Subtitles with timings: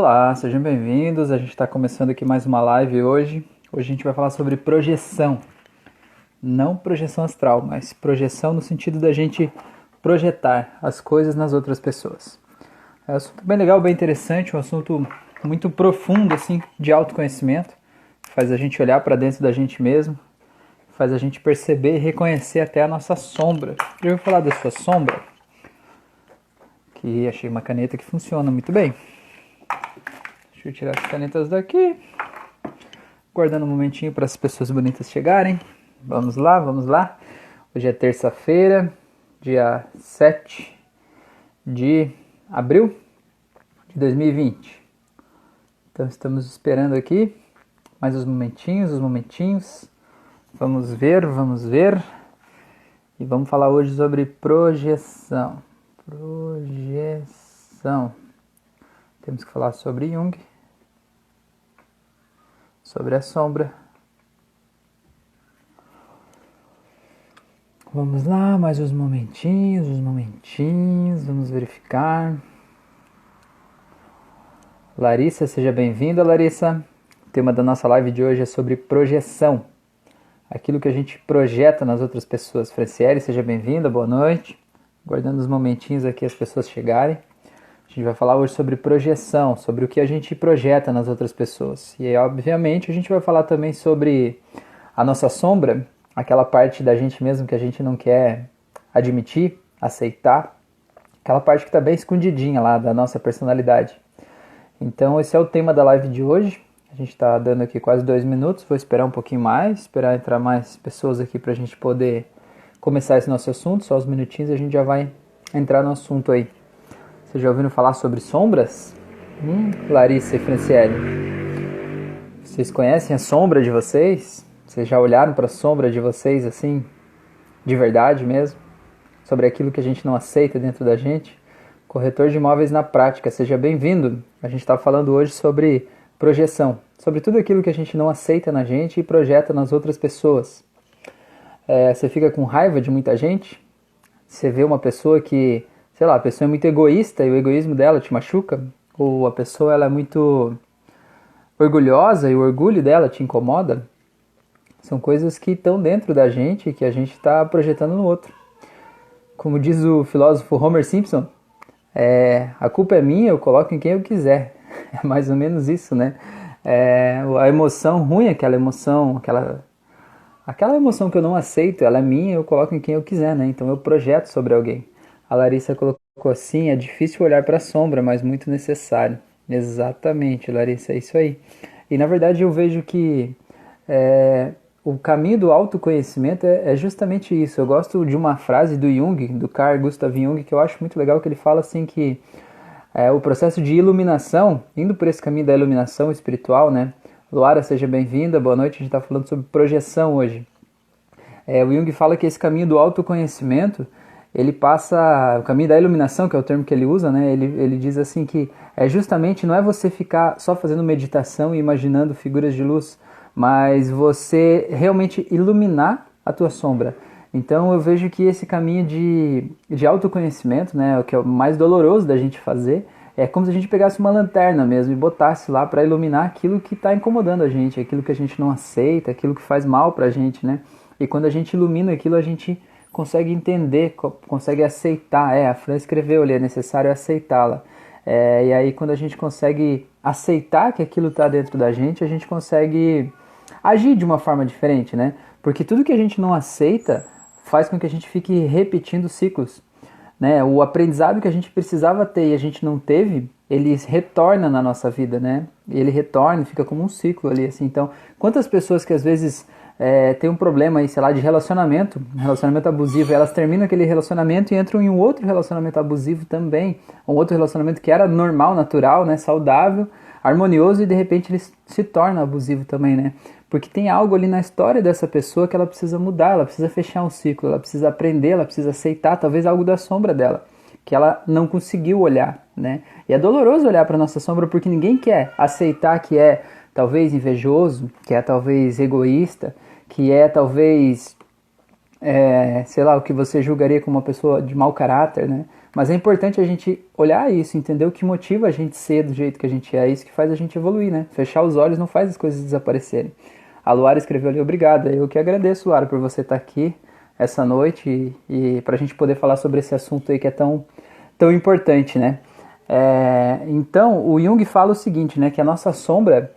[0.00, 1.32] Olá, sejam bem-vindos.
[1.32, 3.44] A gente está começando aqui mais uma live hoje.
[3.72, 5.40] Hoje a gente vai falar sobre projeção.
[6.40, 9.52] Não projeção astral, mas projeção no sentido da gente
[10.00, 12.38] projetar as coisas nas outras pessoas.
[13.08, 15.04] É um assunto bem legal, bem interessante, um assunto
[15.42, 17.74] muito profundo assim de autoconhecimento.
[18.36, 20.16] Faz a gente olhar para dentro da gente mesmo,
[20.92, 23.74] faz a gente perceber e reconhecer até a nossa sombra.
[24.00, 25.18] Já ouviu falar da sua sombra?
[26.94, 28.94] Que achei uma caneta que funciona muito bem.
[30.58, 31.96] Deixa eu tirar as canetas daqui.
[33.32, 35.56] Guardando um momentinho para as pessoas bonitas chegarem.
[36.02, 37.16] Vamos lá, vamos lá.
[37.72, 38.92] Hoje é terça-feira,
[39.40, 40.76] dia 7
[41.64, 42.10] de
[42.50, 42.98] abril
[43.86, 44.82] de 2020.
[45.92, 47.36] Então estamos esperando aqui
[48.00, 49.88] mais uns momentinhos, os momentinhos.
[50.52, 52.02] Vamos ver, vamos ver.
[53.20, 55.62] E vamos falar hoje sobre projeção.
[56.04, 57.28] Projeção.
[59.22, 60.38] Temos que falar sobre Jung,
[62.82, 63.74] sobre a sombra.
[67.92, 72.36] Vamos lá, mais uns momentinhos, uns momentinhos, vamos verificar.
[74.96, 76.84] Larissa, seja bem-vinda, Larissa.
[77.26, 79.66] O tema da nossa live de hoje é sobre projeção.
[80.50, 82.72] Aquilo que a gente projeta nas outras pessoas.
[82.72, 84.58] Franciele, seja bem-vinda, boa noite.
[85.04, 87.18] Guardando os momentinhos aqui as pessoas chegarem.
[87.98, 91.96] Gente vai falar hoje sobre projeção, sobre o que a gente projeta nas outras pessoas.
[91.98, 94.40] E obviamente, a gente vai falar também sobre
[94.96, 98.50] a nossa sombra, aquela parte da gente mesmo que a gente não quer
[98.94, 100.56] admitir, aceitar,
[101.24, 104.00] aquela parte que está bem escondidinha lá da nossa personalidade.
[104.80, 106.62] Então, esse é o tema da live de hoje.
[106.92, 110.38] A gente está dando aqui quase dois minutos, vou esperar um pouquinho mais, esperar entrar
[110.38, 112.30] mais pessoas aqui para a gente poder
[112.80, 113.84] começar esse nosso assunto.
[113.84, 115.10] Só uns minutinhos e a gente já vai
[115.52, 116.57] entrar no assunto aí.
[117.28, 118.94] Vocês já ouviram falar sobre sombras?
[119.44, 120.94] Hum, Larissa e Franciele.
[122.42, 124.46] Vocês conhecem a sombra de vocês?
[124.66, 126.82] Vocês já olharam para a sombra de vocês assim,
[127.66, 128.58] de verdade mesmo?
[129.24, 131.38] Sobre aquilo que a gente não aceita dentro da gente?
[131.86, 134.24] Corretor de imóveis na prática, seja bem-vindo.
[134.42, 135.86] A gente está falando hoje sobre
[136.18, 139.98] projeção, sobre tudo aquilo que a gente não aceita na gente e projeta nas outras
[139.98, 140.64] pessoas.
[141.68, 143.62] É, você fica com raiva de muita gente?
[144.26, 145.66] Você vê uma pessoa que
[145.98, 148.62] sei lá, a pessoa é muito egoísta e o egoísmo dela te machuca,
[148.96, 150.56] ou a pessoa ela é muito
[151.58, 153.84] orgulhosa e o orgulho dela te incomoda,
[154.80, 158.32] são coisas que estão dentro da gente que a gente está projetando no outro.
[159.36, 161.26] Como diz o filósofo Homer Simpson,
[161.92, 164.54] é, a culpa é minha, eu coloco em quem eu quiser.
[165.02, 166.14] É mais ou menos isso, né?
[166.64, 169.64] É, a emoção ruim, aquela emoção, aquela,
[170.46, 173.34] aquela emoção que eu não aceito, ela é minha, eu coloco em quem eu quiser,
[173.34, 173.46] né?
[173.46, 174.86] Então eu projeto sobre alguém.
[175.28, 179.18] A Larissa colocou assim: é difícil olhar para a sombra, mas muito necessário.
[179.48, 181.38] Exatamente, Larissa, é isso aí.
[181.90, 183.34] E na verdade eu vejo que
[183.88, 184.52] é,
[184.84, 187.60] o caminho do autoconhecimento é, é, justamente isso.
[187.60, 190.98] Eu gosto de uma frase do Jung, do Carl Gustav Jung, que eu acho muito
[190.98, 192.20] legal, que ele fala assim que
[192.94, 196.92] é, o processo de iluminação, indo por esse caminho da iluminação espiritual, né?
[197.30, 198.76] Luara, seja bem-vinda, boa noite.
[198.76, 200.46] A gente está falando sobre projeção hoje.
[201.46, 203.86] É, o Jung fala que esse caminho do autoconhecimento
[204.34, 207.32] ele passa o caminho da iluminação, que é o termo que ele usa, né?
[207.32, 211.58] Ele, ele diz assim que é justamente não é você ficar só fazendo meditação e
[211.58, 212.98] imaginando figuras de luz,
[213.34, 216.96] mas você realmente iluminar a tua sombra.
[217.32, 221.56] Então eu vejo que esse caminho de, de autoconhecimento, né, o que é o mais
[221.56, 222.86] doloroso da gente fazer,
[223.16, 226.60] é como se a gente pegasse uma lanterna mesmo e botasse lá para iluminar aquilo
[226.60, 229.92] que está incomodando a gente, aquilo que a gente não aceita, aquilo que faz mal
[229.92, 230.60] para a gente, né?
[231.00, 232.60] E quando a gente ilumina aquilo, a gente
[232.98, 233.94] consegue entender,
[234.26, 235.32] consegue aceitar.
[235.36, 237.62] É, a Fran escreveu ali, é necessário aceitá-la.
[238.04, 242.08] É, e aí, quando a gente consegue aceitar que aquilo está dentro da gente, a
[242.08, 243.12] gente consegue
[243.62, 245.14] agir de uma forma diferente, né?
[245.40, 247.06] Porque tudo que a gente não aceita
[247.44, 249.62] faz com que a gente fique repetindo ciclos.
[250.18, 250.42] Né?
[250.42, 254.60] O aprendizado que a gente precisava ter e a gente não teve, ele retorna na
[254.60, 255.46] nossa vida, né?
[255.70, 257.64] Ele retorna, fica como um ciclo ali, assim.
[257.64, 259.46] Então, quantas pessoas que às vezes
[259.78, 264.52] é, tem um problema aí, sei lá, de relacionamento, relacionamento abusivo, elas terminam aquele relacionamento
[264.52, 269.06] e entram em um outro relacionamento abusivo também, um outro relacionamento que era normal, natural,
[269.06, 269.86] né, saudável,
[270.22, 273.12] harmonioso e de repente ele se torna abusivo também, né?
[273.48, 277.04] Porque tem algo ali na história dessa pessoa que ela precisa mudar, ela precisa fechar
[277.04, 280.44] um ciclo, ela precisa aprender, ela precisa aceitar talvez algo da sombra dela,
[280.84, 282.82] que ela não conseguiu olhar, né?
[283.08, 286.42] E é doloroso olhar para nossa sombra porque ninguém quer aceitar que é
[286.74, 289.54] talvez invejoso, que é talvez egoísta,
[289.88, 291.16] que é talvez
[292.00, 295.44] é, sei lá, o que você julgaria como uma pessoa de mau caráter, né?
[295.74, 299.12] Mas é importante a gente olhar isso, entender o que motiva a gente ser do
[299.12, 301.06] jeito que a gente é, isso que faz a gente evoluir, né?
[301.12, 303.12] Fechar os olhos não faz as coisas desaparecerem.
[303.64, 304.90] A Luara escreveu ali, obrigada.
[304.90, 306.74] Eu que agradeço, Luara, por você estar aqui
[307.18, 310.30] essa noite e, e para a gente poder falar sobre esse assunto aí que é
[310.30, 310.64] tão,
[311.18, 312.20] tão importante, né?
[312.68, 315.30] É, então, o Jung fala o seguinte, né?
[315.30, 316.32] Que a nossa sombra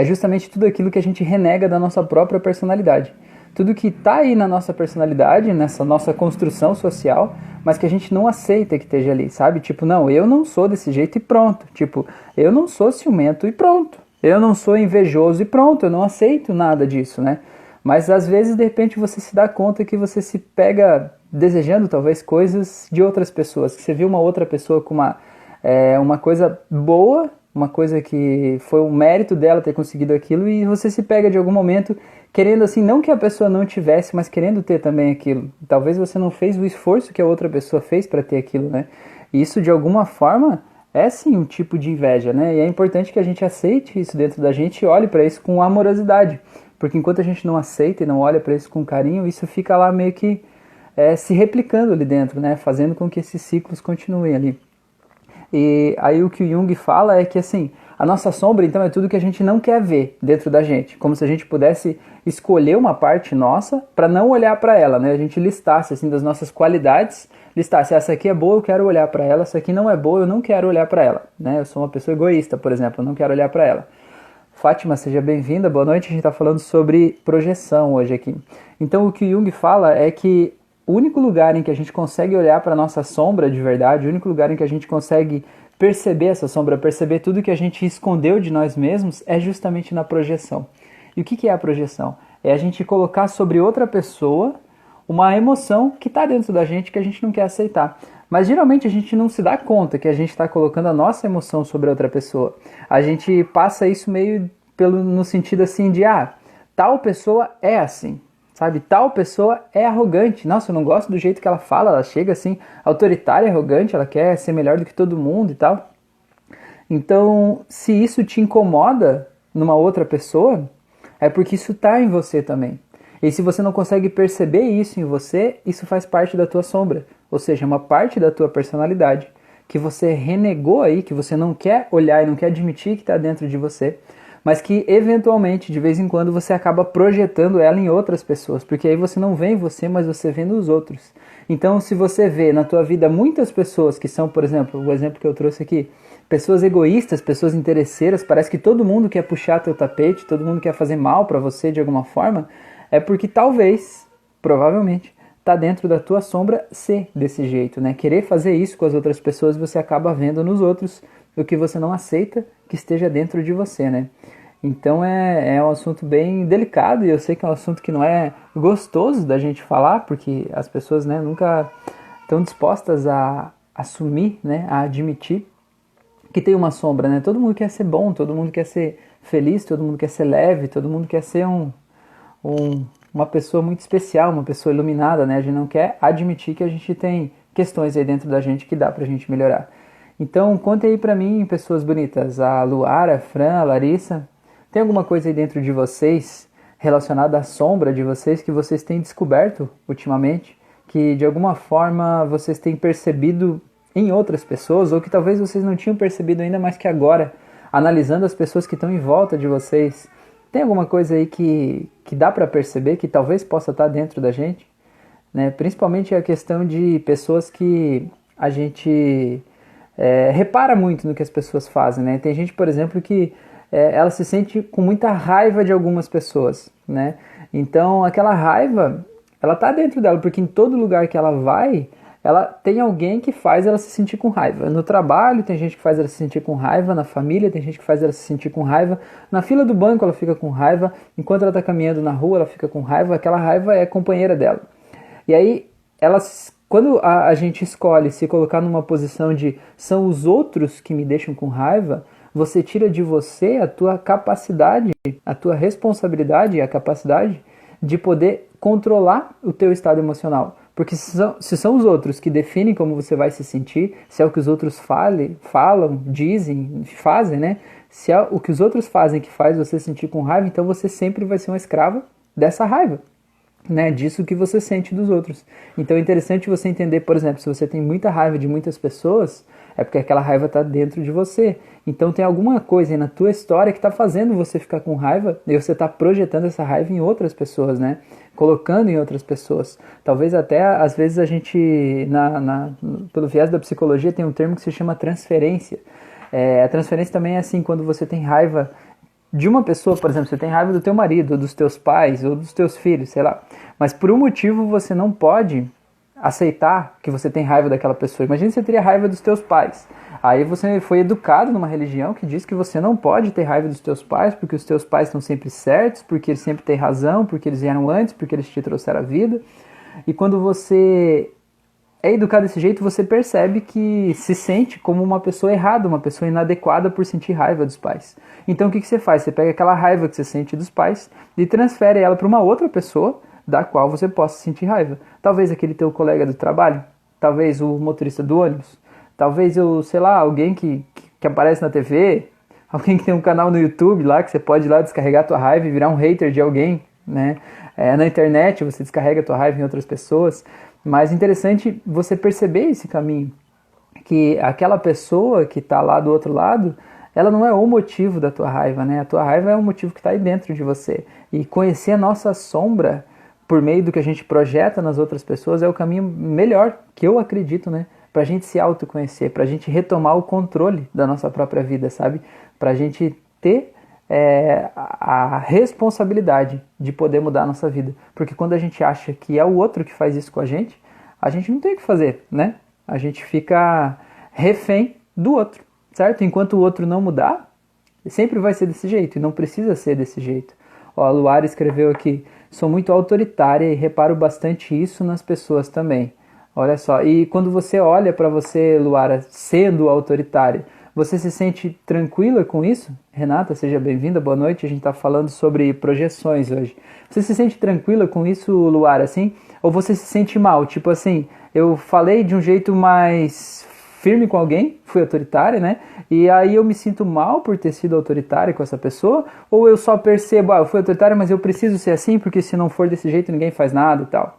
[0.00, 3.12] é justamente tudo aquilo que a gente renega da nossa própria personalidade
[3.58, 7.34] tudo que está aí na nossa personalidade, nessa nossa construção social,
[7.64, 9.58] mas que a gente não aceita que esteja ali, sabe?
[9.58, 11.66] Tipo, não, eu não sou desse jeito e pronto.
[11.74, 12.06] Tipo,
[12.36, 13.98] eu não sou ciumento e pronto.
[14.22, 17.40] Eu não sou invejoso e pronto, eu não aceito nada disso, né?
[17.82, 22.22] Mas às vezes, de repente, você se dá conta que você se pega desejando talvez
[22.22, 25.16] coisas de outras pessoas, que você viu uma outra pessoa com uma,
[25.64, 30.64] é, uma coisa boa, uma coisa que foi um mérito dela ter conseguido aquilo, e
[30.64, 31.96] você se pega de algum momento
[32.32, 35.50] querendo assim, não que a pessoa não tivesse, mas querendo ter também aquilo.
[35.66, 38.86] Talvez você não fez o esforço que a outra pessoa fez para ter aquilo, né?
[39.32, 40.62] E isso de alguma forma
[40.92, 42.54] é sim um tipo de inveja, né?
[42.54, 45.40] E é importante que a gente aceite isso dentro da gente e olhe para isso
[45.42, 46.40] com amorosidade,
[46.78, 49.76] porque enquanto a gente não aceita e não olha para isso com carinho, isso fica
[49.76, 50.42] lá meio que
[50.96, 52.56] é, se replicando ali dentro, né?
[52.56, 54.67] Fazendo com que esses ciclos continuem ali.
[55.52, 58.88] E aí o que o Jung fala é que assim, a nossa sombra, então, é
[58.88, 61.98] tudo que a gente não quer ver dentro da gente, como se a gente pudesse
[62.24, 65.10] escolher uma parte nossa para não olhar para ela, né?
[65.10, 69.08] A gente listasse assim das nossas qualidades, listasse essa aqui é boa, eu quero olhar
[69.08, 71.58] para ela, essa aqui não é boa, eu não quero olhar para ela, né?
[71.58, 73.88] Eu sou uma pessoa egoísta, por exemplo, eu não quero olhar para ela.
[74.52, 76.06] Fátima, seja bem-vinda, boa noite.
[76.06, 78.34] A gente está falando sobre projeção hoje aqui.
[78.80, 80.52] Então, o que Jung fala é que
[80.88, 84.08] o único lugar em que a gente consegue olhar para nossa sombra de verdade, o
[84.08, 85.44] único lugar em que a gente consegue
[85.78, 90.02] perceber essa sombra, perceber tudo que a gente escondeu de nós mesmos é justamente na
[90.02, 90.66] projeção.
[91.14, 92.16] E o que é a projeção?
[92.42, 94.54] É a gente colocar sobre outra pessoa
[95.06, 97.98] uma emoção que está dentro da gente que a gente não quer aceitar.
[98.30, 101.26] Mas geralmente a gente não se dá conta que a gente está colocando a nossa
[101.26, 102.56] emoção sobre outra pessoa.
[102.88, 106.32] A gente passa isso meio pelo, no sentido assim de, ah,
[106.74, 108.18] tal pessoa é assim
[108.58, 108.80] sabe?
[108.80, 110.48] Tal pessoa é arrogante.
[110.48, 114.04] Nossa, eu não gosto do jeito que ela fala, ela chega assim, autoritária, arrogante, ela
[114.04, 115.92] quer ser melhor do que todo mundo e tal.
[116.90, 120.68] Então, se isso te incomoda numa outra pessoa,
[121.20, 122.80] é porque isso está em você também.
[123.22, 127.06] E se você não consegue perceber isso em você, isso faz parte da tua sombra,
[127.30, 129.30] ou seja, uma parte da tua personalidade
[129.68, 133.16] que você renegou aí, que você não quer olhar e não quer admitir que está
[133.16, 134.00] dentro de você
[134.48, 138.88] mas que eventualmente, de vez em quando, você acaba projetando ela em outras pessoas, porque
[138.88, 141.12] aí você não vê em você, mas você vê nos outros.
[141.46, 145.20] Então, se você vê na tua vida muitas pessoas que são, por exemplo, o exemplo
[145.20, 145.90] que eu trouxe aqui,
[146.30, 150.72] pessoas egoístas, pessoas interesseiras, parece que todo mundo quer puxar teu tapete, todo mundo quer
[150.72, 152.48] fazer mal para você de alguma forma,
[152.90, 154.06] é porque talvez,
[154.40, 157.92] provavelmente, tá dentro da tua sombra ser desse jeito, né?
[157.92, 161.02] Querer fazer isso com as outras pessoas, você acaba vendo nos outros
[161.36, 164.08] o que você não aceita que esteja dentro de você, né?
[164.62, 167.92] Então é, é um assunto bem delicado e eu sei que é um assunto que
[167.92, 171.70] não é gostoso da gente falar, porque as pessoas né, nunca
[172.22, 175.46] estão dispostas a assumir, né, a admitir
[176.32, 177.20] que tem uma sombra, né?
[177.20, 180.68] Todo mundo quer ser bom, todo mundo quer ser feliz, todo mundo quer ser leve,
[180.68, 181.72] todo mundo quer ser um,
[182.44, 185.36] um, uma pessoa muito especial, uma pessoa iluminada, né?
[185.36, 188.76] A gente não quer admitir que a gente tem questões aí dentro da gente que
[188.76, 189.70] dá pra gente melhorar.
[190.20, 194.28] Então, conte aí pra mim, pessoas bonitas, a Luara, a Fran, a Larissa,
[194.70, 196.48] tem alguma coisa aí dentro de vocês
[196.78, 200.56] relacionada à sombra de vocês que vocês têm descoberto ultimamente?
[200.86, 203.60] Que de alguma forma vocês têm percebido
[203.94, 207.32] em outras pessoas ou que talvez vocês não tinham percebido ainda, mas que agora,
[207.72, 210.08] analisando as pessoas que estão em volta de vocês,
[210.52, 214.30] tem alguma coisa aí que, que dá para perceber que talvez possa estar dentro da
[214.30, 214.66] gente?
[215.32, 215.50] Né?
[215.50, 219.42] Principalmente a questão de pessoas que a gente
[219.96, 222.04] é, repara muito no que as pessoas fazem.
[222.04, 222.18] Né?
[222.18, 223.34] Tem gente, por exemplo, que
[223.70, 227.14] é, ela se sente com muita raiva de algumas pessoas, né?
[227.52, 229.04] Então aquela raiva,
[229.40, 231.88] ela tá dentro dela, porque em todo lugar que ela vai,
[232.22, 234.68] ela tem alguém que faz ela se sentir com raiva.
[234.68, 237.78] No trabalho tem gente que faz ela se sentir com raiva, na família tem gente
[237.78, 240.92] que faz ela se sentir com raiva, na fila do banco ela fica com raiva,
[241.16, 244.60] enquanto ela está caminhando na rua ela fica com raiva, aquela raiva é companheira dela.
[245.26, 245.70] E aí
[246.00, 246.18] ela
[246.68, 251.04] quando a, a gente escolhe se colocar numa posição de são os outros que me
[251.04, 252.04] deixam com raiva,
[252.34, 254.92] você tira de você a tua capacidade,
[255.24, 257.42] a tua responsabilidade e a capacidade
[257.82, 260.58] de poder controlar o teu estado emocional.
[260.74, 264.22] Porque se são, se são, os outros que definem como você vai se sentir, se
[264.22, 267.56] é o que os outros fale, falam, dizem, fazem, né?
[267.90, 270.88] Se é o que os outros fazem que faz você sentir com raiva, então você
[270.88, 272.02] sempre vai ser uma escrava
[272.36, 273.00] dessa raiva.
[273.68, 275.44] né, disso que você sente dos outros.
[275.76, 279.44] Então é interessante você entender, por exemplo, se você tem muita raiva de muitas pessoas,
[279.78, 281.56] é porque aquela raiva está dentro de você.
[281.86, 285.40] Então tem alguma coisa aí na tua história que está fazendo você ficar com raiva
[285.46, 287.98] e você está projetando essa raiva em outras pessoas, né?
[288.34, 289.78] Colocando em outras pessoas.
[290.02, 292.70] Talvez até, às vezes, a gente, na, na
[293.12, 295.78] pelo viés da psicologia, tem um termo que se chama transferência.
[296.32, 298.72] É, a transferência também é assim, quando você tem raiva
[299.32, 302.24] de uma pessoa, por exemplo, você tem raiva do teu marido, ou dos teus pais,
[302.24, 303.42] ou dos teus filhos, sei lá.
[303.78, 305.70] Mas por um motivo você não pode
[306.22, 308.26] aceitar que você tem raiva daquela pessoa.
[308.26, 309.88] Imagina você teria raiva dos teus pais.
[310.22, 313.80] Aí você foi educado numa religião que diz que você não pode ter raiva dos
[313.80, 317.48] teus pais, porque os teus pais estão sempre certos, porque eles sempre têm razão, porque
[317.48, 319.40] eles vieram antes, porque eles te trouxeram a vida.
[320.06, 321.30] E quando você
[322.02, 326.28] é educado desse jeito, você percebe que se sente como uma pessoa errada, uma pessoa
[326.28, 328.16] inadequada por sentir raiva dos pais.
[328.46, 329.22] Então o que, que você faz?
[329.22, 332.68] Você pega aquela raiva que você sente dos pais e transfere ela para uma outra
[332.68, 334.98] pessoa da qual você possa sentir raiva.
[335.22, 336.84] Talvez aquele teu colega do trabalho,
[337.18, 338.78] talvez o motorista do ônibus,
[339.16, 340.84] talvez eu, sei lá, alguém que,
[341.18, 342.28] que aparece na TV,
[342.70, 345.38] alguém que tem um canal no YouTube lá que você pode ir lá descarregar tua
[345.38, 347.38] raiva e virar um hater de alguém, né?
[347.74, 350.44] É, na internet você descarrega tua raiva em outras pessoas,
[350.84, 353.32] mas interessante você perceber esse caminho,
[354.04, 356.76] que aquela pessoa que está lá do outro lado,
[357.14, 359.00] ela não é o motivo da tua raiva, né?
[359.00, 361.06] A tua raiva é o motivo que está aí dentro de você.
[361.32, 363.06] E conhecer a nossa sombra
[363.48, 367.08] por meio do que a gente projeta nas outras pessoas, é o caminho melhor, que
[367.08, 367.86] eu acredito, né?
[368.12, 372.20] Pra gente se autoconhecer, pra gente retomar o controle da nossa própria vida, sabe?
[372.58, 373.72] Pra gente ter
[374.08, 377.94] é, a responsabilidade de poder mudar a nossa vida.
[378.14, 380.78] Porque quando a gente acha que é o outro que faz isso com a gente,
[381.20, 382.56] a gente não tem o que fazer, né?
[382.86, 383.98] A gente fica
[384.30, 385.62] refém do outro,
[385.92, 386.22] certo?
[386.22, 387.50] Enquanto o outro não mudar,
[388.06, 390.54] sempre vai ser desse jeito e não precisa ser desse jeito.
[390.98, 396.12] Ó, a Luara escreveu aqui: sou muito autoritária e reparo bastante isso nas pessoas também.
[396.54, 402.44] Olha só, e quando você olha para você, Luara, sendo autoritária, você se sente tranquila
[402.44, 402.90] com isso?
[403.12, 404.66] Renata, seja bem-vinda, boa noite.
[404.66, 406.76] A gente está falando sobre projeções hoje.
[407.08, 409.32] Você se sente tranquila com isso, Luara, assim?
[409.62, 410.66] Ou você se sente mal?
[410.66, 413.64] Tipo assim, eu falei de um jeito mais
[414.00, 415.78] firme com alguém, fui autoritária, né?
[416.08, 419.76] E aí eu me sinto mal por ter sido autoritária com essa pessoa, ou eu
[419.76, 422.88] só percebo, ah, eu fui autoritária, mas eu preciso ser assim, porque se não for
[422.88, 424.38] desse jeito ninguém faz nada e tal.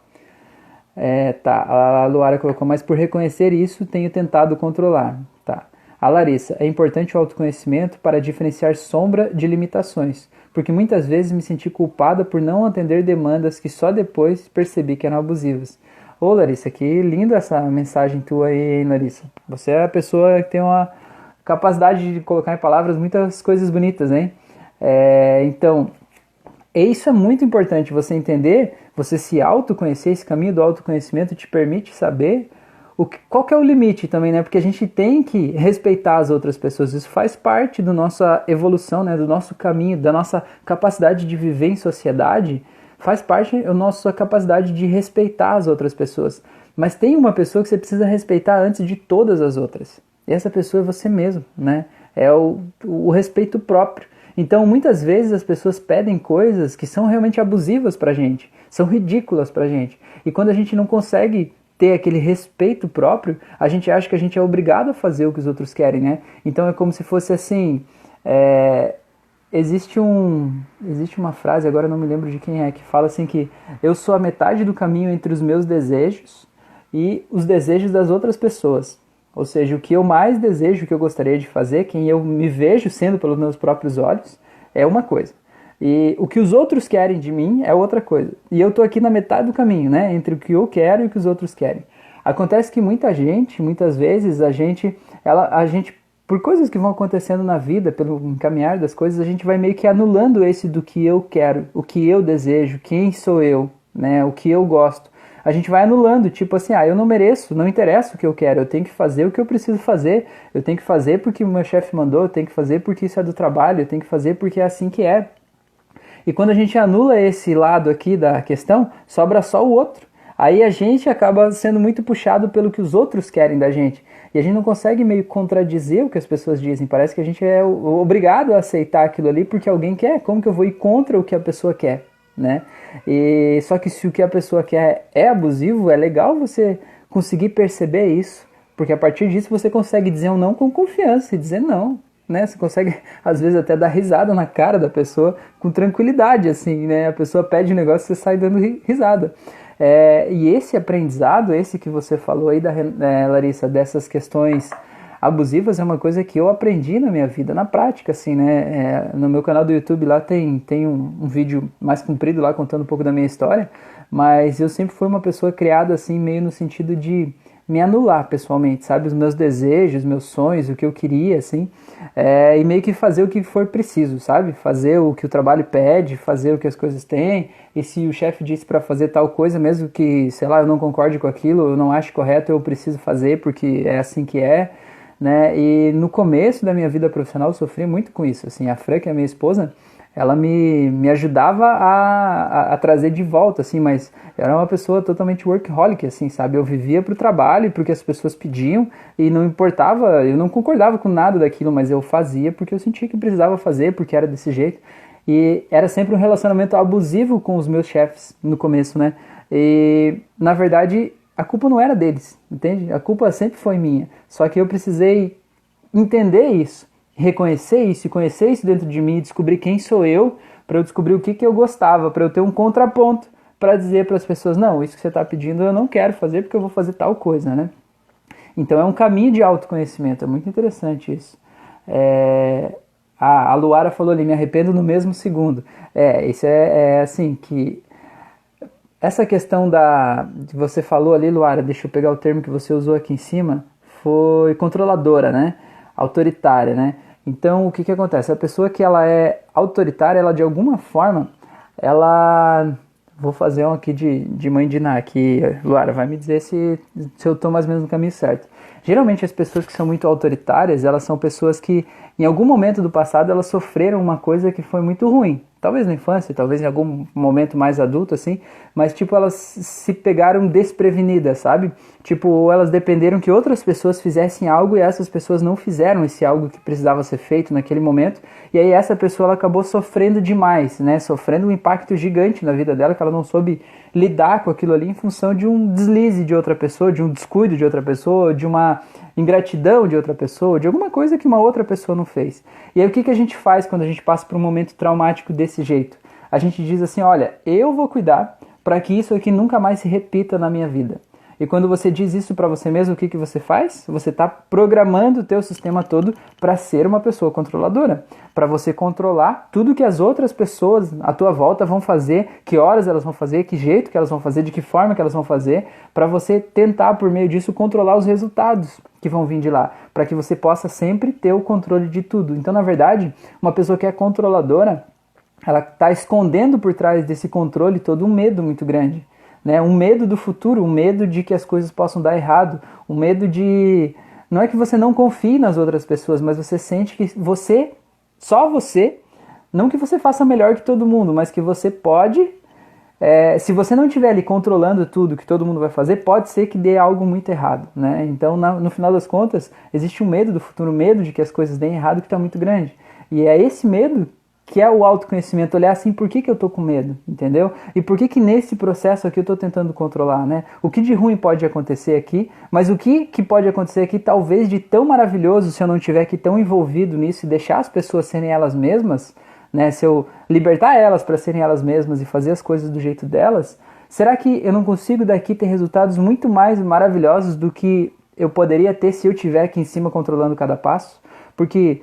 [0.96, 5.18] É, tá, a Luara colocou, mas por reconhecer isso tenho tentado controlar.
[5.44, 5.66] Tá.
[6.00, 11.42] A Larissa, é importante o autoconhecimento para diferenciar sombra de limitações, porque muitas vezes me
[11.42, 15.78] senti culpada por não atender demandas que só depois percebi que eram abusivas.
[16.20, 19.24] Ô Larissa, que linda essa mensagem tua aí, hein, Larissa?
[19.48, 20.90] Você é a pessoa que tem uma
[21.42, 24.30] capacidade de colocar em palavras muitas coisas bonitas, hein?
[24.78, 25.90] É, então,
[26.74, 31.94] isso é muito importante você entender, você se autoconhecer, esse caminho do autoconhecimento te permite
[31.94, 32.50] saber
[32.98, 34.42] o que, qual que é o limite também, né?
[34.42, 36.92] Porque a gente tem que respeitar as outras pessoas.
[36.92, 39.16] Isso faz parte da nossa evolução, né?
[39.16, 42.62] Do nosso caminho, da nossa capacidade de viver em sociedade
[43.00, 46.42] faz parte da nossa capacidade de respeitar as outras pessoas.
[46.76, 50.00] Mas tem uma pessoa que você precisa respeitar antes de todas as outras.
[50.26, 51.86] E essa pessoa é você mesmo, né?
[52.14, 54.06] É o, o respeito próprio.
[54.36, 59.50] Então, muitas vezes as pessoas pedem coisas que são realmente abusivas pra gente, são ridículas
[59.50, 59.98] pra gente.
[60.24, 64.18] E quando a gente não consegue ter aquele respeito próprio, a gente acha que a
[64.18, 66.18] gente é obrigado a fazer o que os outros querem, né?
[66.44, 67.84] Então é como se fosse assim:
[68.24, 68.96] é,
[69.52, 70.52] existe um
[70.86, 73.50] existe uma frase agora não me lembro de quem é que fala assim que
[73.82, 76.46] eu sou a metade do caminho entre os meus desejos
[76.92, 78.98] e os desejos das outras pessoas.
[79.34, 82.22] Ou seja o que eu mais desejo o que eu gostaria de fazer quem eu
[82.22, 84.38] me vejo sendo pelos meus próprios olhos
[84.74, 85.34] é uma coisa.
[85.80, 88.32] E o que os outros querem de mim é outra coisa.
[88.50, 91.06] E eu tô aqui na metade do caminho né entre o que eu quero e
[91.06, 91.84] o que os outros querem.
[92.24, 95.99] Acontece que muita gente muitas vezes a gente ela a gente
[96.30, 99.74] por coisas que vão acontecendo na vida, pelo encaminhar das coisas, a gente vai meio
[99.74, 104.24] que anulando esse do que eu quero, o que eu desejo, quem sou eu, né,
[104.24, 105.10] o que eu gosto.
[105.44, 108.32] A gente vai anulando, tipo assim, ah, eu não mereço, não interessa o que eu
[108.32, 111.42] quero, eu tenho que fazer o que eu preciso fazer, eu tenho que fazer porque
[111.42, 114.00] o meu chefe mandou, eu tenho que fazer porque isso é do trabalho, eu tenho
[114.00, 115.30] que fazer porque é assim que é.
[116.24, 120.06] E quando a gente anula esse lado aqui da questão, sobra só o outro.
[120.38, 124.00] Aí a gente acaba sendo muito puxado pelo que os outros querem da gente.
[124.32, 126.86] E a gente não consegue meio contradizer o que as pessoas dizem.
[126.86, 130.20] Parece que a gente é obrigado a aceitar aquilo ali porque alguém quer.
[130.20, 132.06] Como que eu vou ir contra o que a pessoa quer?
[132.36, 132.62] Né?
[133.06, 137.50] E só que se o que a pessoa quer é abusivo, é legal você conseguir
[137.50, 138.46] perceber isso,
[138.76, 141.98] porque a partir disso você consegue dizer um não com confiança e dizer não.
[142.30, 142.46] né?
[142.46, 142.94] Você consegue,
[143.24, 147.08] às vezes, até dar risada na cara da pessoa com tranquilidade, assim, né?
[147.08, 149.34] A pessoa pede um negócio e você sai dando risada.
[149.82, 154.70] É, e esse aprendizado, esse que você falou aí, da, é, Larissa, dessas questões
[155.20, 159.10] abusivas é uma coisa que eu aprendi na minha vida, na prática, assim, né?
[159.12, 162.52] É, no meu canal do YouTube lá tem, tem um, um, vídeo mais comprido lá
[162.52, 163.70] contando um pouco da minha história,
[164.10, 167.32] mas eu sempre fui uma pessoa criada assim, meio no sentido de
[167.70, 169.06] me anular pessoalmente, sabe?
[169.06, 171.70] Os meus desejos, meus sonhos, o que eu queria, assim,
[172.16, 174.52] é, e meio que fazer o que for preciso, sabe?
[174.52, 178.12] Fazer o que o trabalho pede, fazer o que as coisas têm, e se o
[178.12, 181.70] chefe disse para fazer tal coisa, mesmo que, sei lá, eu não concorde com aquilo,
[181.70, 184.72] eu não acho correto, eu preciso fazer porque é assim que é
[185.20, 185.56] né?
[185.56, 188.46] E no começo da minha vida profissional eu sofri muito com isso.
[188.46, 189.72] Assim, a Fran, que é minha esposa,
[190.20, 195.00] ela me, me ajudava a, a, a, trazer de volta, assim, mas era uma pessoa
[195.00, 196.58] totalmente workaholic, assim, sabe?
[196.58, 198.86] Eu vivia para o trabalho, porque as pessoas pediam
[199.18, 203.08] e não importava, eu não concordava com nada daquilo, mas eu fazia porque eu sentia
[203.08, 204.78] que precisava fazer, porque era desse jeito.
[205.26, 209.14] E era sempre um relacionamento abusivo com os meus chefes no começo, né?
[209.50, 212.92] E na verdade a culpa não era deles, entende?
[212.92, 214.06] A culpa sempre foi minha.
[214.28, 215.38] Só que eu precisei
[215.94, 216.86] entender isso,
[217.20, 221.20] reconhecer isso, conhecer isso dentro de mim, descobrir quem sou eu, para eu descobrir o
[221.20, 224.82] que, que eu gostava, para eu ter um contraponto para dizer para as pessoas: não,
[224.82, 227.54] isso que você está pedindo eu não quero fazer porque eu vou fazer tal coisa,
[227.54, 227.70] né?
[228.56, 231.38] Então é um caminho de autoconhecimento, é muito interessante isso.
[231.86, 232.74] É,
[233.18, 235.62] a, a Luara falou ali: me arrependo no mesmo segundo.
[235.94, 237.82] É, isso é, é assim que
[239.00, 240.28] essa questão da.
[240.48, 243.18] que você falou ali, Luara, deixa eu pegar o termo que você usou aqui em
[243.18, 243.64] cima,
[244.02, 245.54] foi controladora, né?
[245.96, 246.96] Autoritária, né?
[247.26, 248.32] Então, o que, que acontece?
[248.32, 251.28] A pessoa que ela é autoritária, ela de alguma forma,
[251.76, 252.76] ela.
[253.18, 256.78] Vou fazer um aqui de, de mãe de Ná, aqui, Luara, vai me dizer se,
[257.18, 258.48] se eu estou mais ou menos no caminho certo.
[258.82, 261.86] Geralmente, as pessoas que são muito autoritárias, elas são pessoas que,
[262.18, 265.94] em algum momento do passado, elas sofreram uma coisa que foi muito ruim talvez na
[265.94, 268.40] infância, talvez em algum momento mais adulto assim,
[268.74, 271.70] mas tipo elas se pegaram desprevenidas, sabe?
[272.02, 276.48] Tipo, elas dependeram que outras pessoas fizessem algo e essas pessoas não fizeram esse algo
[276.48, 278.22] que precisava ser feito naquele momento,
[278.54, 280.98] e aí essa pessoa ela acabou sofrendo demais, né?
[280.98, 283.60] Sofrendo um impacto gigante na vida dela que ela não soube
[283.94, 287.56] lidar com aquilo ali em função de um deslize de outra pessoa, de um descuido
[287.56, 288.80] de outra pessoa, de uma
[289.20, 292.42] ingratidão de outra pessoa, de alguma coisa que uma outra pessoa não fez.
[292.74, 294.74] E aí o que, que a gente faz quando a gente passa por um momento
[294.74, 295.98] traumático desse jeito?
[296.30, 299.88] A gente diz assim: olha, eu vou cuidar para que isso aqui nunca mais se
[299.88, 301.00] repita na minha vida.
[301.40, 303.84] E quando você diz isso para você mesmo, o que, que você faz?
[303.88, 308.04] Você está programando o teu sistema todo para ser uma pessoa controladora,
[308.34, 312.86] para você controlar tudo que as outras pessoas à tua volta vão fazer, que horas
[312.86, 315.24] elas vão fazer, que jeito que elas vão fazer, de que forma que elas vão
[315.24, 319.72] fazer, para você tentar por meio disso controlar os resultados que vão vir de lá,
[319.94, 322.36] para que você possa sempre ter o controle de tudo.
[322.36, 324.84] Então, na verdade, uma pessoa que é controladora,
[325.46, 329.06] ela está escondendo por trás desse controle todo um medo muito grande
[329.44, 329.60] né?
[329.60, 333.26] Um medo do futuro, um medo de que as coisas possam dar errado, um medo
[333.26, 333.94] de
[334.30, 337.72] não é que você não confie nas outras pessoas, mas você sente que você,
[338.18, 339.00] só você,
[339.52, 342.28] não que você faça melhor que todo mundo, mas que você pode,
[343.00, 346.46] é, se você não estiver ali controlando tudo que todo mundo vai fazer, pode ser
[346.48, 348.06] que dê algo muito errado, né?
[348.06, 351.22] Então, na, no final das contas, existe um medo do futuro, um medo de que
[351.22, 352.76] as coisas deem errado que está muito grande.
[353.10, 354.06] E é esse medo
[354.50, 357.52] que é o autoconhecimento, olhar assim, por que, que eu tô com medo, entendeu?
[357.72, 360.44] E por que que nesse processo aqui eu tô tentando controlar, né?
[360.60, 364.48] O que de ruim pode acontecer aqui, mas o que, que pode acontecer aqui, talvez
[364.48, 368.06] de tão maravilhoso, se eu não tiver aqui tão envolvido nisso e deixar as pessoas
[368.06, 369.14] serem elas mesmas,
[369.52, 369.70] né?
[369.70, 373.58] Se eu libertar elas para serem elas mesmas e fazer as coisas do jeito delas,
[373.88, 378.74] será que eu não consigo daqui ter resultados muito mais maravilhosos do que eu poderia
[378.74, 381.00] ter se eu estiver aqui em cima controlando cada passo?
[381.36, 381.80] Porque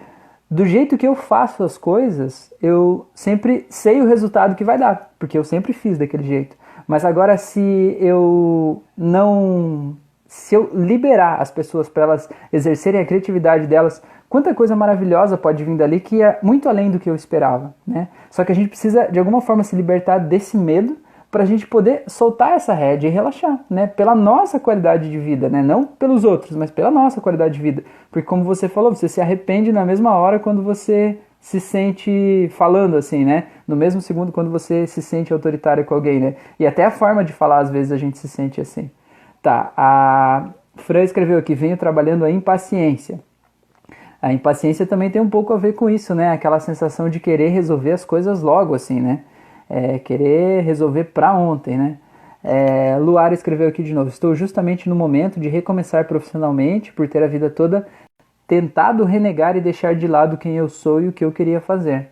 [0.50, 5.12] do jeito que eu faço as coisas, eu sempre sei o resultado que vai dar,
[5.20, 6.56] porque eu sempre fiz daquele jeito.
[6.88, 9.98] Mas agora, se eu não.
[10.26, 15.64] Se eu liberar as pessoas para elas exercerem a criatividade delas, quanta coisa maravilhosa pode
[15.64, 18.08] vir dali que é muito além do que eu esperava, né?
[18.30, 20.98] Só que a gente precisa, de alguma forma, se libertar desse medo
[21.30, 23.88] para a gente poder soltar essa rédea e relaxar, né?
[23.88, 25.62] Pela nossa qualidade de vida, né?
[25.62, 27.84] Não pelos outros, mas pela nossa qualidade de vida.
[28.10, 32.98] Porque como você falou, você se arrepende na mesma hora quando você se sente falando
[32.98, 33.46] assim, né?
[33.68, 36.36] No mesmo segundo quando você se sente autoritário com alguém, né?
[36.60, 38.90] E até a forma de falar às vezes a gente se sente assim.
[39.42, 43.20] Tá, a Fran escreveu aqui, venho trabalhando a impaciência.
[44.28, 46.32] A impaciência também tem um pouco a ver com isso, né?
[46.32, 49.22] Aquela sensação de querer resolver as coisas logo, assim, né?
[49.70, 51.98] é, querer resolver para ontem, né?
[52.44, 57.24] É, Luara escreveu aqui de novo: Estou justamente no momento de recomeçar profissionalmente por ter
[57.24, 57.88] a vida toda
[58.48, 62.08] tentado renegar e deixar de lado quem eu sou e o que eu queria fazer.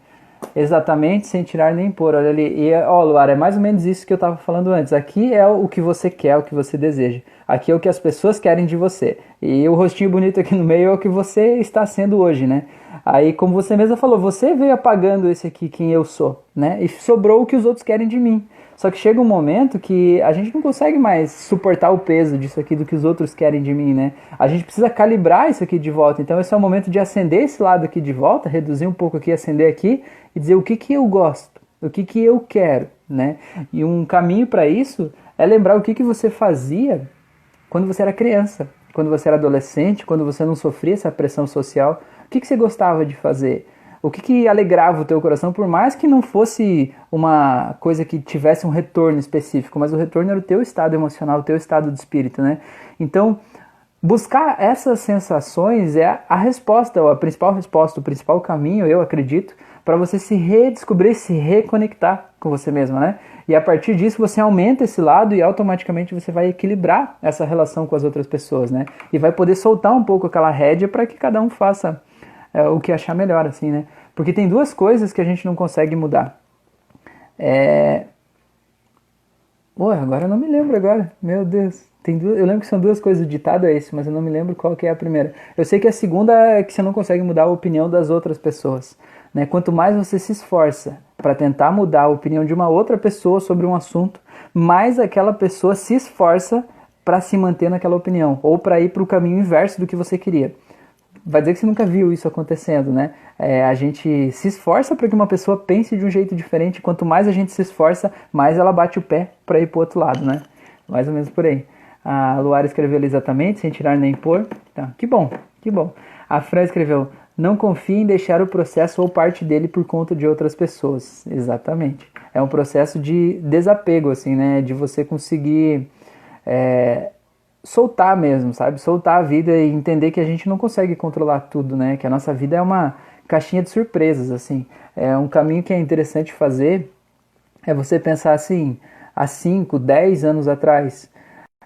[0.53, 2.13] Exatamente, sem tirar nem pôr.
[2.13, 2.67] Olha ali.
[2.67, 4.91] E, ó, Luara, é mais ou menos isso que eu estava falando antes.
[4.91, 7.21] Aqui é o que você quer, o que você deseja.
[7.47, 9.17] Aqui é o que as pessoas querem de você.
[9.41, 12.63] E o rostinho bonito aqui no meio é o que você está sendo hoje, né?
[13.05, 16.79] Aí, como você mesma falou, você veio apagando esse aqui, quem eu sou, né?
[16.81, 18.47] E sobrou o que os outros querem de mim.
[18.75, 22.59] Só que chega um momento que a gente não consegue mais suportar o peso disso
[22.59, 24.13] aqui do que os outros querem de mim, né?
[24.37, 26.21] A gente precisa calibrar isso aqui de volta.
[26.21, 29.17] Então esse é o momento de acender esse lado aqui de volta, reduzir um pouco
[29.17, 30.03] aqui, acender aqui
[30.35, 33.37] e dizer o que que eu gosto, o que que eu quero, né?
[33.71, 37.07] E um caminho para isso é lembrar o que que você fazia
[37.75, 42.01] quando você era criança, quando você era adolescente, quando você não sofria essa pressão social.
[42.25, 43.67] O que que você gostava de fazer?
[44.01, 48.19] o que, que alegrava o teu coração, por mais que não fosse uma coisa que
[48.19, 51.91] tivesse um retorno específico, mas o retorno era o teu estado emocional, o teu estado
[51.91, 52.59] de espírito, né?
[52.99, 53.39] Então,
[54.01, 59.55] buscar essas sensações é a resposta, a principal resposta, o principal caminho, eu acredito,
[59.85, 63.19] para você se redescobrir, se reconectar com você mesmo, né?
[63.47, 67.85] E a partir disso você aumenta esse lado e automaticamente você vai equilibrar essa relação
[67.85, 68.85] com as outras pessoas, né?
[69.13, 72.01] E vai poder soltar um pouco aquela rédea para que cada um faça
[72.51, 73.85] é, o que achar melhor, assim, né?
[74.15, 76.41] Porque tem duas coisas que a gente não consegue mudar.
[77.37, 78.05] É...
[79.77, 81.11] Ué, agora eu não me lembro agora.
[81.21, 81.83] Meu Deus.
[82.01, 82.37] Tem duas...
[82.39, 84.55] Eu lembro que são duas coisas, o ditado é esse, mas eu não me lembro
[84.55, 85.33] qual que é a primeira.
[85.57, 88.37] Eu sei que a segunda é que você não consegue mudar a opinião das outras
[88.37, 88.97] pessoas.
[89.35, 89.45] Né?
[89.45, 93.67] Quanto mais você se esforça para tentar mudar a opinião de uma outra pessoa sobre
[93.67, 94.19] um assunto,
[94.53, 96.65] mais aquela pessoa se esforça
[97.03, 100.17] para se manter naquela opinião ou para ir para o caminho inverso do que você
[100.17, 100.55] queria
[101.25, 103.11] vai dizer que você nunca viu isso acontecendo, né?
[103.39, 106.81] É, a gente se esforça para que uma pessoa pense de um jeito diferente.
[106.81, 109.81] Quanto mais a gente se esforça, mais ela bate o pé para ir para o
[109.81, 110.43] outro lado, né?
[110.87, 111.65] Mais ou menos por aí.
[112.03, 114.47] A Luara escreveu exatamente, sem tirar nem pôr.
[114.75, 115.91] Tá, que bom, que bom.
[116.29, 120.27] A Fran escreveu: não confie em deixar o processo ou parte dele por conta de
[120.27, 121.25] outras pessoas.
[121.27, 122.07] Exatamente.
[122.33, 124.61] É um processo de desapego, assim, né?
[124.61, 125.87] De você conseguir
[126.45, 127.11] é,
[127.63, 128.79] soltar mesmo, sabe?
[128.79, 131.97] Soltar a vida e entender que a gente não consegue controlar tudo, né?
[131.97, 132.95] Que a nossa vida é uma
[133.27, 134.65] caixinha de surpresas, assim.
[134.95, 136.91] É um caminho que é interessante fazer
[137.65, 138.77] é você pensar assim,
[139.15, 141.09] há 5, 10 anos atrás,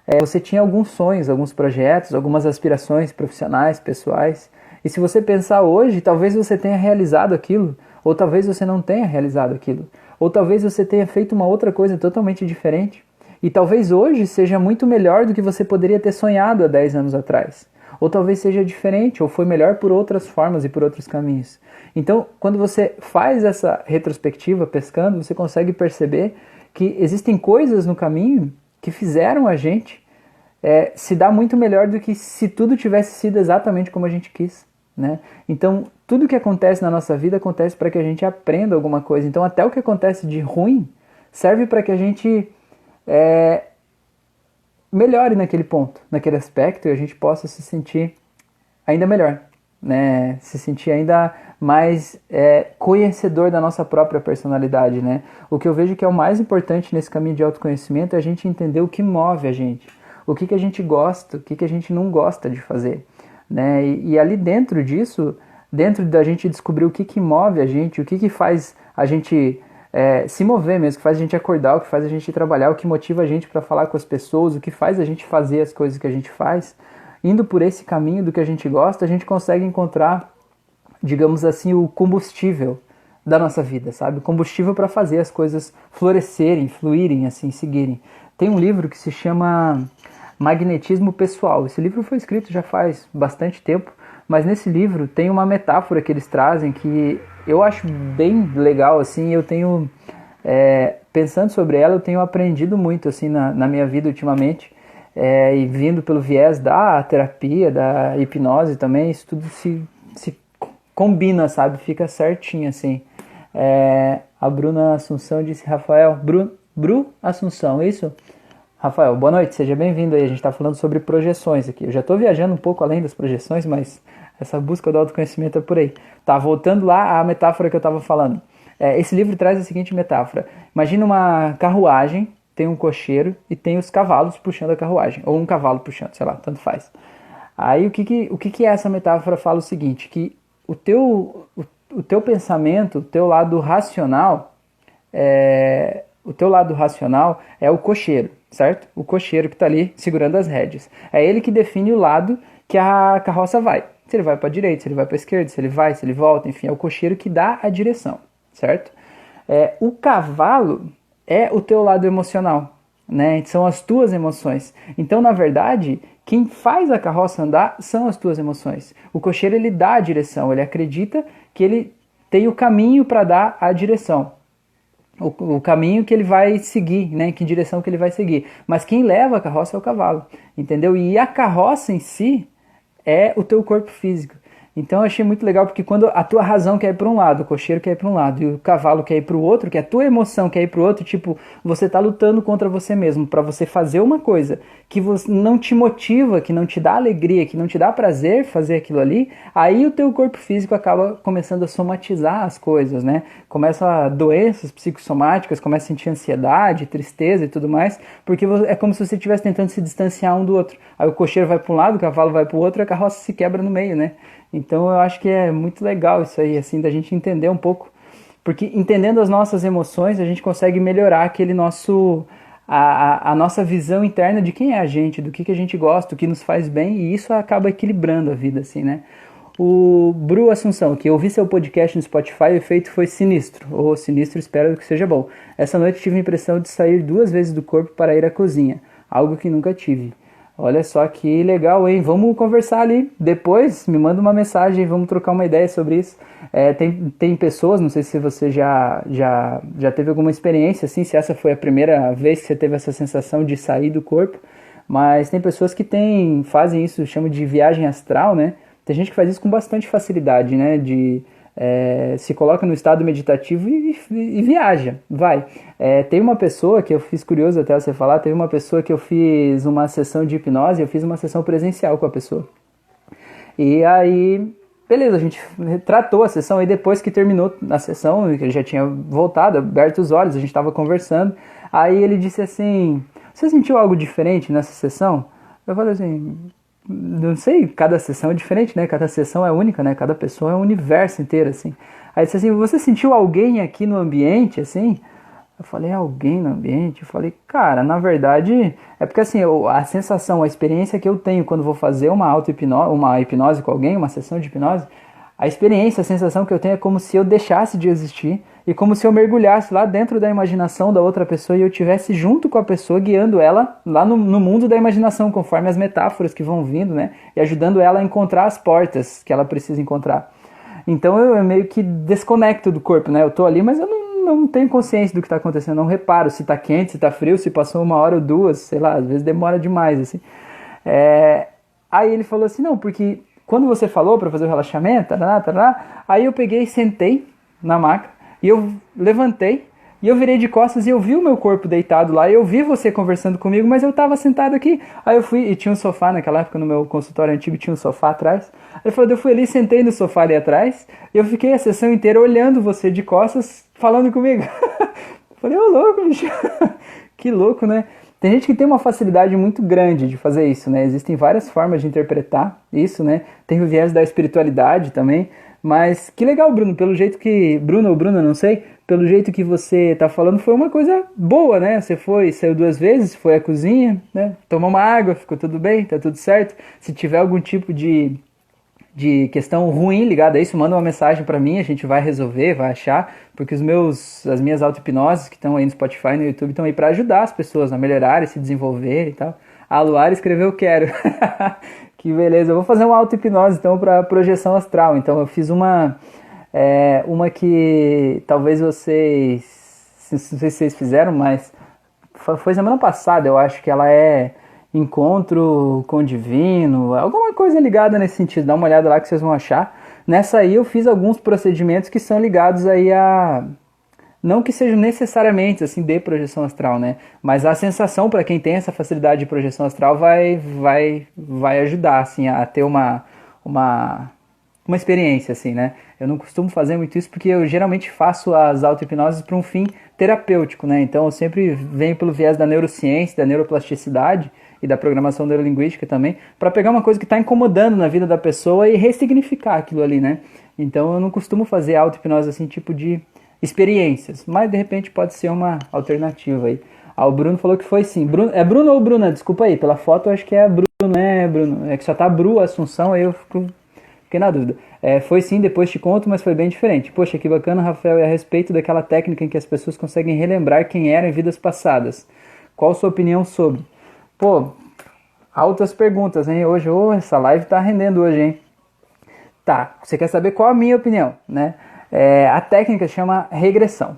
[0.07, 4.49] é, você tinha alguns sonhos, alguns projetos, algumas aspirações profissionais, pessoais.
[4.83, 9.05] E se você pensar hoje, talvez você tenha realizado aquilo, ou talvez você não tenha
[9.05, 9.87] realizado aquilo,
[10.19, 13.03] ou talvez você tenha feito uma outra coisa totalmente diferente.
[13.41, 17.15] E talvez hoje seja muito melhor do que você poderia ter sonhado há 10 anos
[17.15, 17.67] atrás.
[17.99, 21.59] Ou talvez seja diferente, ou foi melhor por outras formas e por outros caminhos.
[21.95, 26.35] Então, quando você faz essa retrospectiva pescando, você consegue perceber
[26.73, 30.01] que existem coisas no caminho que fizeram a gente
[30.61, 34.29] é, se dar muito melhor do que se tudo tivesse sido exatamente como a gente
[34.29, 34.68] quis.
[34.99, 35.17] Né?
[35.47, 39.25] Então, tudo que acontece na nossa vida acontece para que a gente aprenda alguma coisa.
[39.25, 40.89] Então, até o que acontece de ruim
[41.31, 42.51] serve para que a gente
[43.07, 43.63] é,
[44.91, 48.13] melhore naquele ponto, naquele aspecto, e a gente possa se sentir
[48.85, 49.39] ainda melhor,
[49.81, 50.37] né?
[50.41, 55.23] Se sentir ainda mais é, conhecedor da nossa própria personalidade, né?
[55.49, 58.21] O que eu vejo que é o mais importante nesse caminho de autoconhecimento é a
[58.21, 59.87] gente entender o que move a gente,
[60.27, 63.07] o que, que a gente gosta, o que, que a gente não gosta de fazer,
[63.49, 63.85] né?
[63.85, 65.35] E, e ali dentro disso,
[65.71, 69.05] dentro da gente descobrir o que, que move a gente, o que, que faz a
[69.05, 72.31] gente é, se mover mesmo, que faz a gente acordar, o que faz a gente
[72.31, 75.05] trabalhar, o que motiva a gente para falar com as pessoas, o que faz a
[75.05, 76.75] gente fazer as coisas que a gente faz,
[77.23, 80.31] indo por esse caminho do que a gente gosta, a gente consegue encontrar,
[81.01, 82.79] digamos assim, o combustível
[83.25, 84.19] da nossa vida, sabe?
[84.19, 88.01] O combustível para fazer as coisas florescerem, fluírem, assim, seguirem.
[88.37, 89.83] Tem um livro que se chama
[90.39, 91.65] Magnetismo Pessoal.
[91.65, 93.91] Esse livro foi escrito já faz bastante tempo,
[94.25, 99.33] mas nesse livro tem uma metáfora que eles trazem que eu acho bem legal, assim,
[99.33, 99.89] eu tenho,
[100.45, 104.73] é, pensando sobre ela, eu tenho aprendido muito, assim, na, na minha vida ultimamente,
[105.15, 109.83] é, e vindo pelo viés da terapia, da hipnose também, isso tudo se,
[110.15, 110.39] se
[110.95, 113.01] combina, sabe, fica certinho, assim.
[113.53, 118.13] É, a Bruna Assunção disse, Rafael, Bru, Bru Assunção, isso?
[118.81, 120.23] Rafael, boa noite, seja bem-vindo aí.
[120.23, 121.83] A gente está falando sobre projeções aqui.
[121.83, 124.01] Eu já estou viajando um pouco além das projeções, mas
[124.39, 125.93] essa busca do autoconhecimento é por aí.
[126.23, 128.41] Tá, voltando lá à metáfora que eu estava falando.
[128.79, 130.47] É, esse livro traz a seguinte metáfora.
[130.73, 135.21] Imagina uma carruagem, tem um cocheiro e tem os cavalos puxando a carruagem.
[135.25, 136.89] Ou um cavalo puxando, sei lá, tanto faz.
[137.57, 141.49] Aí o que, que, o que, que essa metáfora fala o seguinte, que o teu,
[141.53, 144.55] o, o teu pensamento, o teu lado racional,
[145.11, 148.87] é, o teu lado racional é o cocheiro, certo?
[148.95, 150.89] O cocheiro que está ali segurando as rédeas.
[151.11, 154.51] É ele que define o lado que a carroça vai se ele vai para a
[154.51, 156.71] direita, se ele vai para a esquerda, se ele vai, se ele volta, enfim, é
[156.71, 158.19] o cocheiro que dá a direção,
[158.51, 158.91] certo?
[159.47, 160.91] É, o cavalo
[161.27, 163.43] é o teu lado emocional, né?
[163.45, 164.73] São as tuas emoções.
[164.97, 168.95] Então, na verdade, quem faz a carroça andar são as tuas emoções.
[169.13, 171.93] O cocheiro ele dá a direção, ele acredita que ele
[172.31, 174.31] tem o caminho para dar a direção.
[175.19, 177.31] O, o, caminho que ele vai seguir, né?
[177.31, 178.45] Que direção que ele vai seguir.
[178.65, 180.25] Mas quem leva a carroça é o cavalo,
[180.57, 180.95] entendeu?
[180.95, 182.47] E a carroça em si
[183.05, 184.35] é o teu corpo físico.
[184.79, 187.43] Então eu achei muito legal porque quando a tua razão quer ir para um lado,
[187.43, 189.69] o cocheiro quer ir para um lado e o cavalo quer ir para o outro,
[189.69, 192.95] que a tua emoção quer ir para o outro, tipo, você está lutando contra você
[192.95, 197.45] mesmo para você fazer uma coisa que não te motiva, que não te dá alegria,
[197.45, 201.63] que não te dá prazer fazer aquilo ali, aí o teu corpo físico acaba começando
[201.63, 203.23] a somatizar as coisas, né?
[203.49, 209.03] Começa doenças psicossomáticas, começa a sentir ansiedade, tristeza e tudo mais, porque é como se
[209.03, 210.77] você estivesse tentando se distanciar um do outro.
[210.99, 213.19] Aí o cocheiro vai para um lado, o cavalo vai para o outro, a carroça
[213.21, 214.11] se quebra no meio, né?
[214.53, 217.91] Então eu acho que é muito legal isso aí, assim, da gente entender um pouco,
[218.43, 222.27] porque entendendo as nossas emoções, a gente consegue melhorar aquele nosso
[222.71, 225.75] a, a, nossa visão interna de quem é a gente, do que, que a gente
[225.75, 229.01] gosta, o que nos faz bem, e isso acaba equilibrando a vida, assim, né?
[229.61, 234.39] O Bru Assunção, que ouvi seu podcast no Spotify, o efeito foi sinistro, ou sinistro,
[234.39, 235.27] espero que seja bom.
[235.57, 238.81] Essa noite tive a impressão de sair duas vezes do corpo para ir à cozinha,
[239.11, 240.13] algo que nunca tive.
[240.57, 242.01] Olha só que legal, hein?
[242.01, 243.85] Vamos conversar ali depois.
[243.85, 246.17] Me manda uma mensagem, vamos trocar uma ideia sobre isso.
[246.53, 251.03] É, tem, tem pessoas, não sei se você já, já, já teve alguma experiência assim,
[251.03, 254.39] se essa foi a primeira vez que você teve essa sensação de sair do corpo,
[254.87, 258.53] mas tem pessoas que tem, fazem isso, chamam de viagem astral, né?
[258.89, 260.75] Tem gente que faz isso com bastante facilidade, né?
[260.75, 261.21] De
[261.55, 265.45] é, se coloca no estado meditativo e, e, e viaja, vai.
[265.77, 268.91] É, tem uma pessoa que eu fiz curioso até você falar, teve uma pessoa que
[268.91, 272.49] eu fiz uma sessão de hipnose, eu fiz uma sessão presencial com a pessoa.
[273.55, 274.51] E aí,
[274.89, 275.39] beleza, a gente
[275.85, 279.99] tratou a sessão, e depois que terminou a sessão, que ele já tinha voltado, aberto
[279.99, 281.35] os olhos, a gente estava conversando,
[281.71, 283.03] aí ele disse assim,
[283.35, 285.25] você sentiu algo diferente nessa sessão?
[285.67, 286.35] Eu falei assim,
[286.89, 288.87] não sei, cada sessão é diferente, né?
[288.87, 289.93] Cada sessão é única, né?
[289.93, 291.75] Cada pessoa é um universo inteiro, assim.
[292.15, 294.99] Aí disse assim, você sentiu alguém aqui no ambiente, assim?
[295.59, 297.03] Eu falei, alguém no ambiente?
[297.03, 301.45] Eu falei, cara, na verdade, é porque assim, a sensação, a experiência que eu tenho
[301.45, 304.87] quando vou fazer uma auto-hipnose, uma hipnose com alguém, uma sessão de hipnose,
[305.37, 308.73] a experiência, a sensação que eu tenho é como se eu deixasse de existir e
[308.73, 312.47] como se eu mergulhasse lá dentro da imaginação da outra pessoa e eu tivesse junto
[312.49, 316.43] com a pessoa, guiando ela lá no, no, mundo da imaginação, conforme as metáforas que
[316.43, 317.11] vão vindo, né?
[317.35, 320.31] E ajudando ela a encontrar as portas que ela precisa encontrar.
[320.85, 323.23] Então eu, eu meio que desconecto do corpo, né?
[323.23, 326.29] Eu tô ali, mas eu não, não tenho consciência do que está acontecendo, não reparo
[326.29, 329.05] se está quente, se está frio, se passou uma hora ou duas, sei lá, às
[329.05, 330.19] vezes demora demais, assim.
[330.85, 331.47] É...
[331.91, 336.03] Aí ele falou assim, não, porque quando você falou para fazer o relaxamento, tarará, tarará,
[336.07, 337.27] aí eu peguei e sentei
[337.63, 339.69] na maca e eu levantei
[340.01, 342.31] e eu virei de costas e eu vi o meu corpo deitado lá.
[342.31, 344.81] Eu vi você conversando comigo, mas eu estava sentado aqui.
[345.05, 347.77] Aí eu fui e tinha um sofá naquela época no meu consultório antigo tinha um
[347.77, 348.49] sofá atrás.
[348.91, 350.87] Falou, eu fui ali, sentei no sofá ali atrás.
[351.13, 354.43] E eu fiquei a sessão inteira olhando você de costas, falando comigo.
[355.35, 356.27] falei, ô louco, bicho.
[357.17, 357.83] que louco, né?
[358.21, 360.85] Tem gente que tem uma facilidade muito grande de fazer isso, né?
[360.85, 363.23] Existem várias formas de interpretar isso, né?
[363.45, 365.29] Tem o viés da espiritualidade também.
[365.61, 367.59] Mas que legal, Bruno, pelo jeito que.
[367.59, 371.59] Bruno ou Bruna, não sei, pelo jeito que você tá falando, foi uma coisa boa,
[371.59, 371.81] né?
[371.81, 374.35] Você foi, saiu duas vezes, foi à cozinha, né?
[374.47, 376.55] Tomou uma água, ficou tudo bem, tá tudo certo.
[376.79, 378.17] Se tiver algum tipo de
[378.99, 382.53] de questão ruim ligada a isso, manda uma mensagem para mim, a gente vai resolver,
[382.55, 386.49] vai achar, porque os meus, as minhas auto-hipnoses que estão aí no Spotify, no YouTube,
[386.49, 389.39] estão aí para ajudar as pessoas a melhorar, se desenvolver e tal.
[389.69, 390.87] A Luara escreveu quero.
[391.99, 392.51] que beleza.
[392.51, 394.97] Eu vou fazer uma auto-hipnose então para projeção astral.
[394.97, 395.97] Então eu fiz uma
[396.53, 399.59] é, uma que talvez vocês
[400.11, 401.53] não sei se vocês fizeram, mas
[402.13, 404.33] foi semana passada, eu acho que ela é
[404.73, 408.47] encontro com o divino, alguma coisa ligada nesse sentido.
[408.47, 409.75] Dá uma olhada lá que vocês vão achar.
[410.07, 413.43] Nessa aí eu fiz alguns procedimentos que são ligados aí a
[414.21, 416.97] não que sejam necessariamente assim de projeção astral, né?
[417.21, 421.99] Mas a sensação para quem tem essa facilidade de projeção astral vai vai vai ajudar
[421.99, 423.05] assim a ter uma
[423.43, 424.11] uma
[424.67, 425.73] uma experiência assim, né?
[425.99, 429.65] Eu não costumo fazer muito isso porque eu geralmente faço as auto-hipnoses para um fim
[429.97, 430.81] terapêutico, né?
[430.81, 436.17] Então eu sempre venho pelo viés da neurociência, da neuroplasticidade e da programação neurolinguística também,
[436.37, 439.99] para pegar uma coisa que está incomodando na vida da pessoa e ressignificar aquilo ali,
[439.99, 440.19] né?
[440.57, 443.01] Então eu não costumo fazer auto-hipnose assim, tipo de
[443.41, 446.61] experiências, mas de repente pode ser uma alternativa aí.
[446.95, 448.05] Ah, o Bruno falou que foi sim.
[448.05, 449.11] Bruno, é Bruno ou Bruna?
[449.11, 451.71] Desculpa aí, pela foto acho que é Bruno, né, Bruno?
[451.71, 453.47] É que só tá Bru Assunção, aí eu fico
[454.03, 454.57] fiquei na dúvida.
[454.81, 456.91] É, foi sim, depois te conto, mas foi bem diferente.
[456.91, 460.67] Poxa, que bacana, Rafael, e a respeito daquela técnica em que as pessoas conseguem relembrar
[460.67, 462.07] quem eram em vidas passadas.
[462.55, 463.61] Qual sua opinião sobre?
[464.17, 464.49] Pô,
[465.33, 466.45] altas perguntas, hein?
[466.45, 468.39] Hoje, oh, essa live tá rendendo hoje, hein?
[469.45, 471.55] Tá, você quer saber qual a minha opinião, né?
[471.91, 473.97] É, a técnica chama regressão.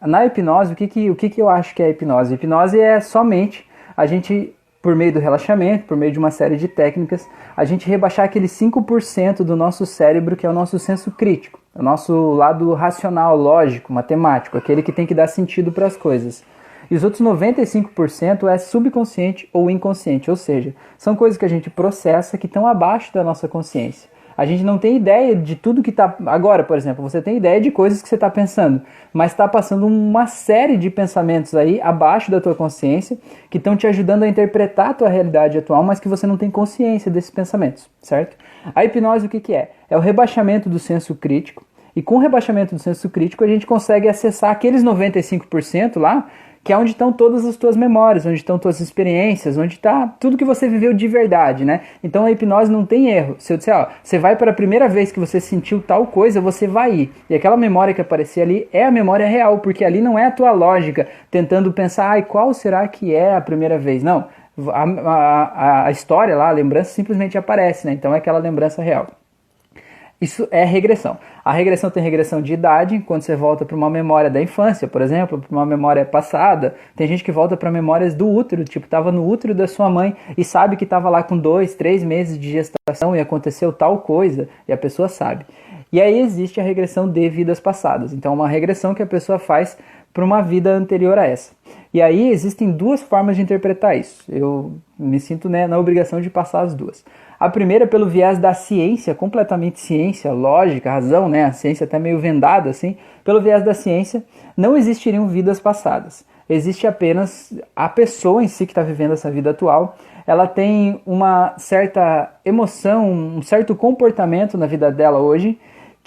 [0.00, 2.34] Na hipnose, o que, que, o que, que eu acho que é hipnose?
[2.34, 6.68] hipnose é somente a gente por meio do relaxamento, por meio de uma série de
[6.68, 11.60] técnicas, a gente rebaixar aquele 5% do nosso cérebro que é o nosso senso crítico,
[11.74, 16.44] o nosso lado racional, lógico, matemático, aquele que tem que dar sentido para as coisas.
[16.90, 21.68] E os outros 95% é subconsciente ou inconsciente, ou seja, são coisas que a gente
[21.68, 24.08] processa que estão abaixo da nossa consciência.
[24.38, 26.16] A gente não tem ideia de tudo que está.
[26.26, 28.80] Agora, por exemplo, você tem ideia de coisas que você está pensando,
[29.12, 33.18] mas está passando uma série de pensamentos aí abaixo da tua consciência
[33.50, 36.52] que estão te ajudando a interpretar a tua realidade atual, mas que você não tem
[36.52, 38.36] consciência desses pensamentos, certo?
[38.72, 39.72] A hipnose o que, que é?
[39.90, 41.66] É o rebaixamento do senso crítico.
[41.96, 46.28] E com o rebaixamento do senso crítico, a gente consegue acessar aqueles 95% lá
[46.68, 50.36] que é onde estão todas as tuas memórias, onde estão tuas experiências, onde está tudo
[50.36, 51.80] que você viveu de verdade, né?
[52.04, 53.36] Então a hipnose não tem erro.
[53.38, 56.42] Se eu disser, ó, você vai para a primeira vez que você sentiu tal coisa,
[56.42, 57.12] você vai ir.
[57.30, 60.30] E aquela memória que aparecia ali é a memória real, porque ali não é a
[60.30, 64.02] tua lógica tentando pensar, ai, qual será que é a primeira vez?
[64.02, 64.26] Não.
[64.70, 67.94] A, a, a história lá, a lembrança simplesmente aparece, né?
[67.94, 69.06] Então é aquela lembrança real.
[70.20, 71.16] Isso é regressão.
[71.44, 75.00] A regressão tem regressão de idade, quando você volta para uma memória da infância, por
[75.00, 76.74] exemplo, para uma memória passada.
[76.96, 80.16] Tem gente que volta para memórias do útero, tipo, estava no útero da sua mãe
[80.36, 84.48] e sabe que estava lá com dois, três meses de gestação e aconteceu tal coisa,
[84.66, 85.46] e a pessoa sabe.
[85.92, 88.12] E aí existe a regressão de vidas passadas.
[88.12, 89.78] Então, uma regressão que a pessoa faz
[90.12, 91.52] para uma vida anterior a essa.
[91.94, 94.24] E aí existem duas formas de interpretar isso.
[94.28, 97.04] Eu me sinto né, na obrigação de passar as duas.
[97.38, 101.44] A primeira pelo viés da ciência, completamente ciência, lógica, razão, né?
[101.44, 102.96] A ciência até meio vendada assim.
[103.22, 104.24] Pelo viés da ciência,
[104.56, 106.24] não existiriam vidas passadas.
[106.50, 109.96] Existe apenas a pessoa em si que está vivendo essa vida atual.
[110.26, 115.58] Ela tem uma certa emoção, um certo comportamento na vida dela hoje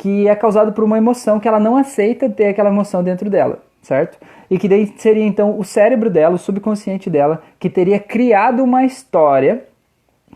[0.01, 3.59] que é causado por uma emoção que ela não aceita ter aquela emoção dentro dela,
[3.83, 4.17] certo?
[4.49, 4.67] E que
[4.97, 9.63] seria então o cérebro dela, o subconsciente dela, que teria criado uma história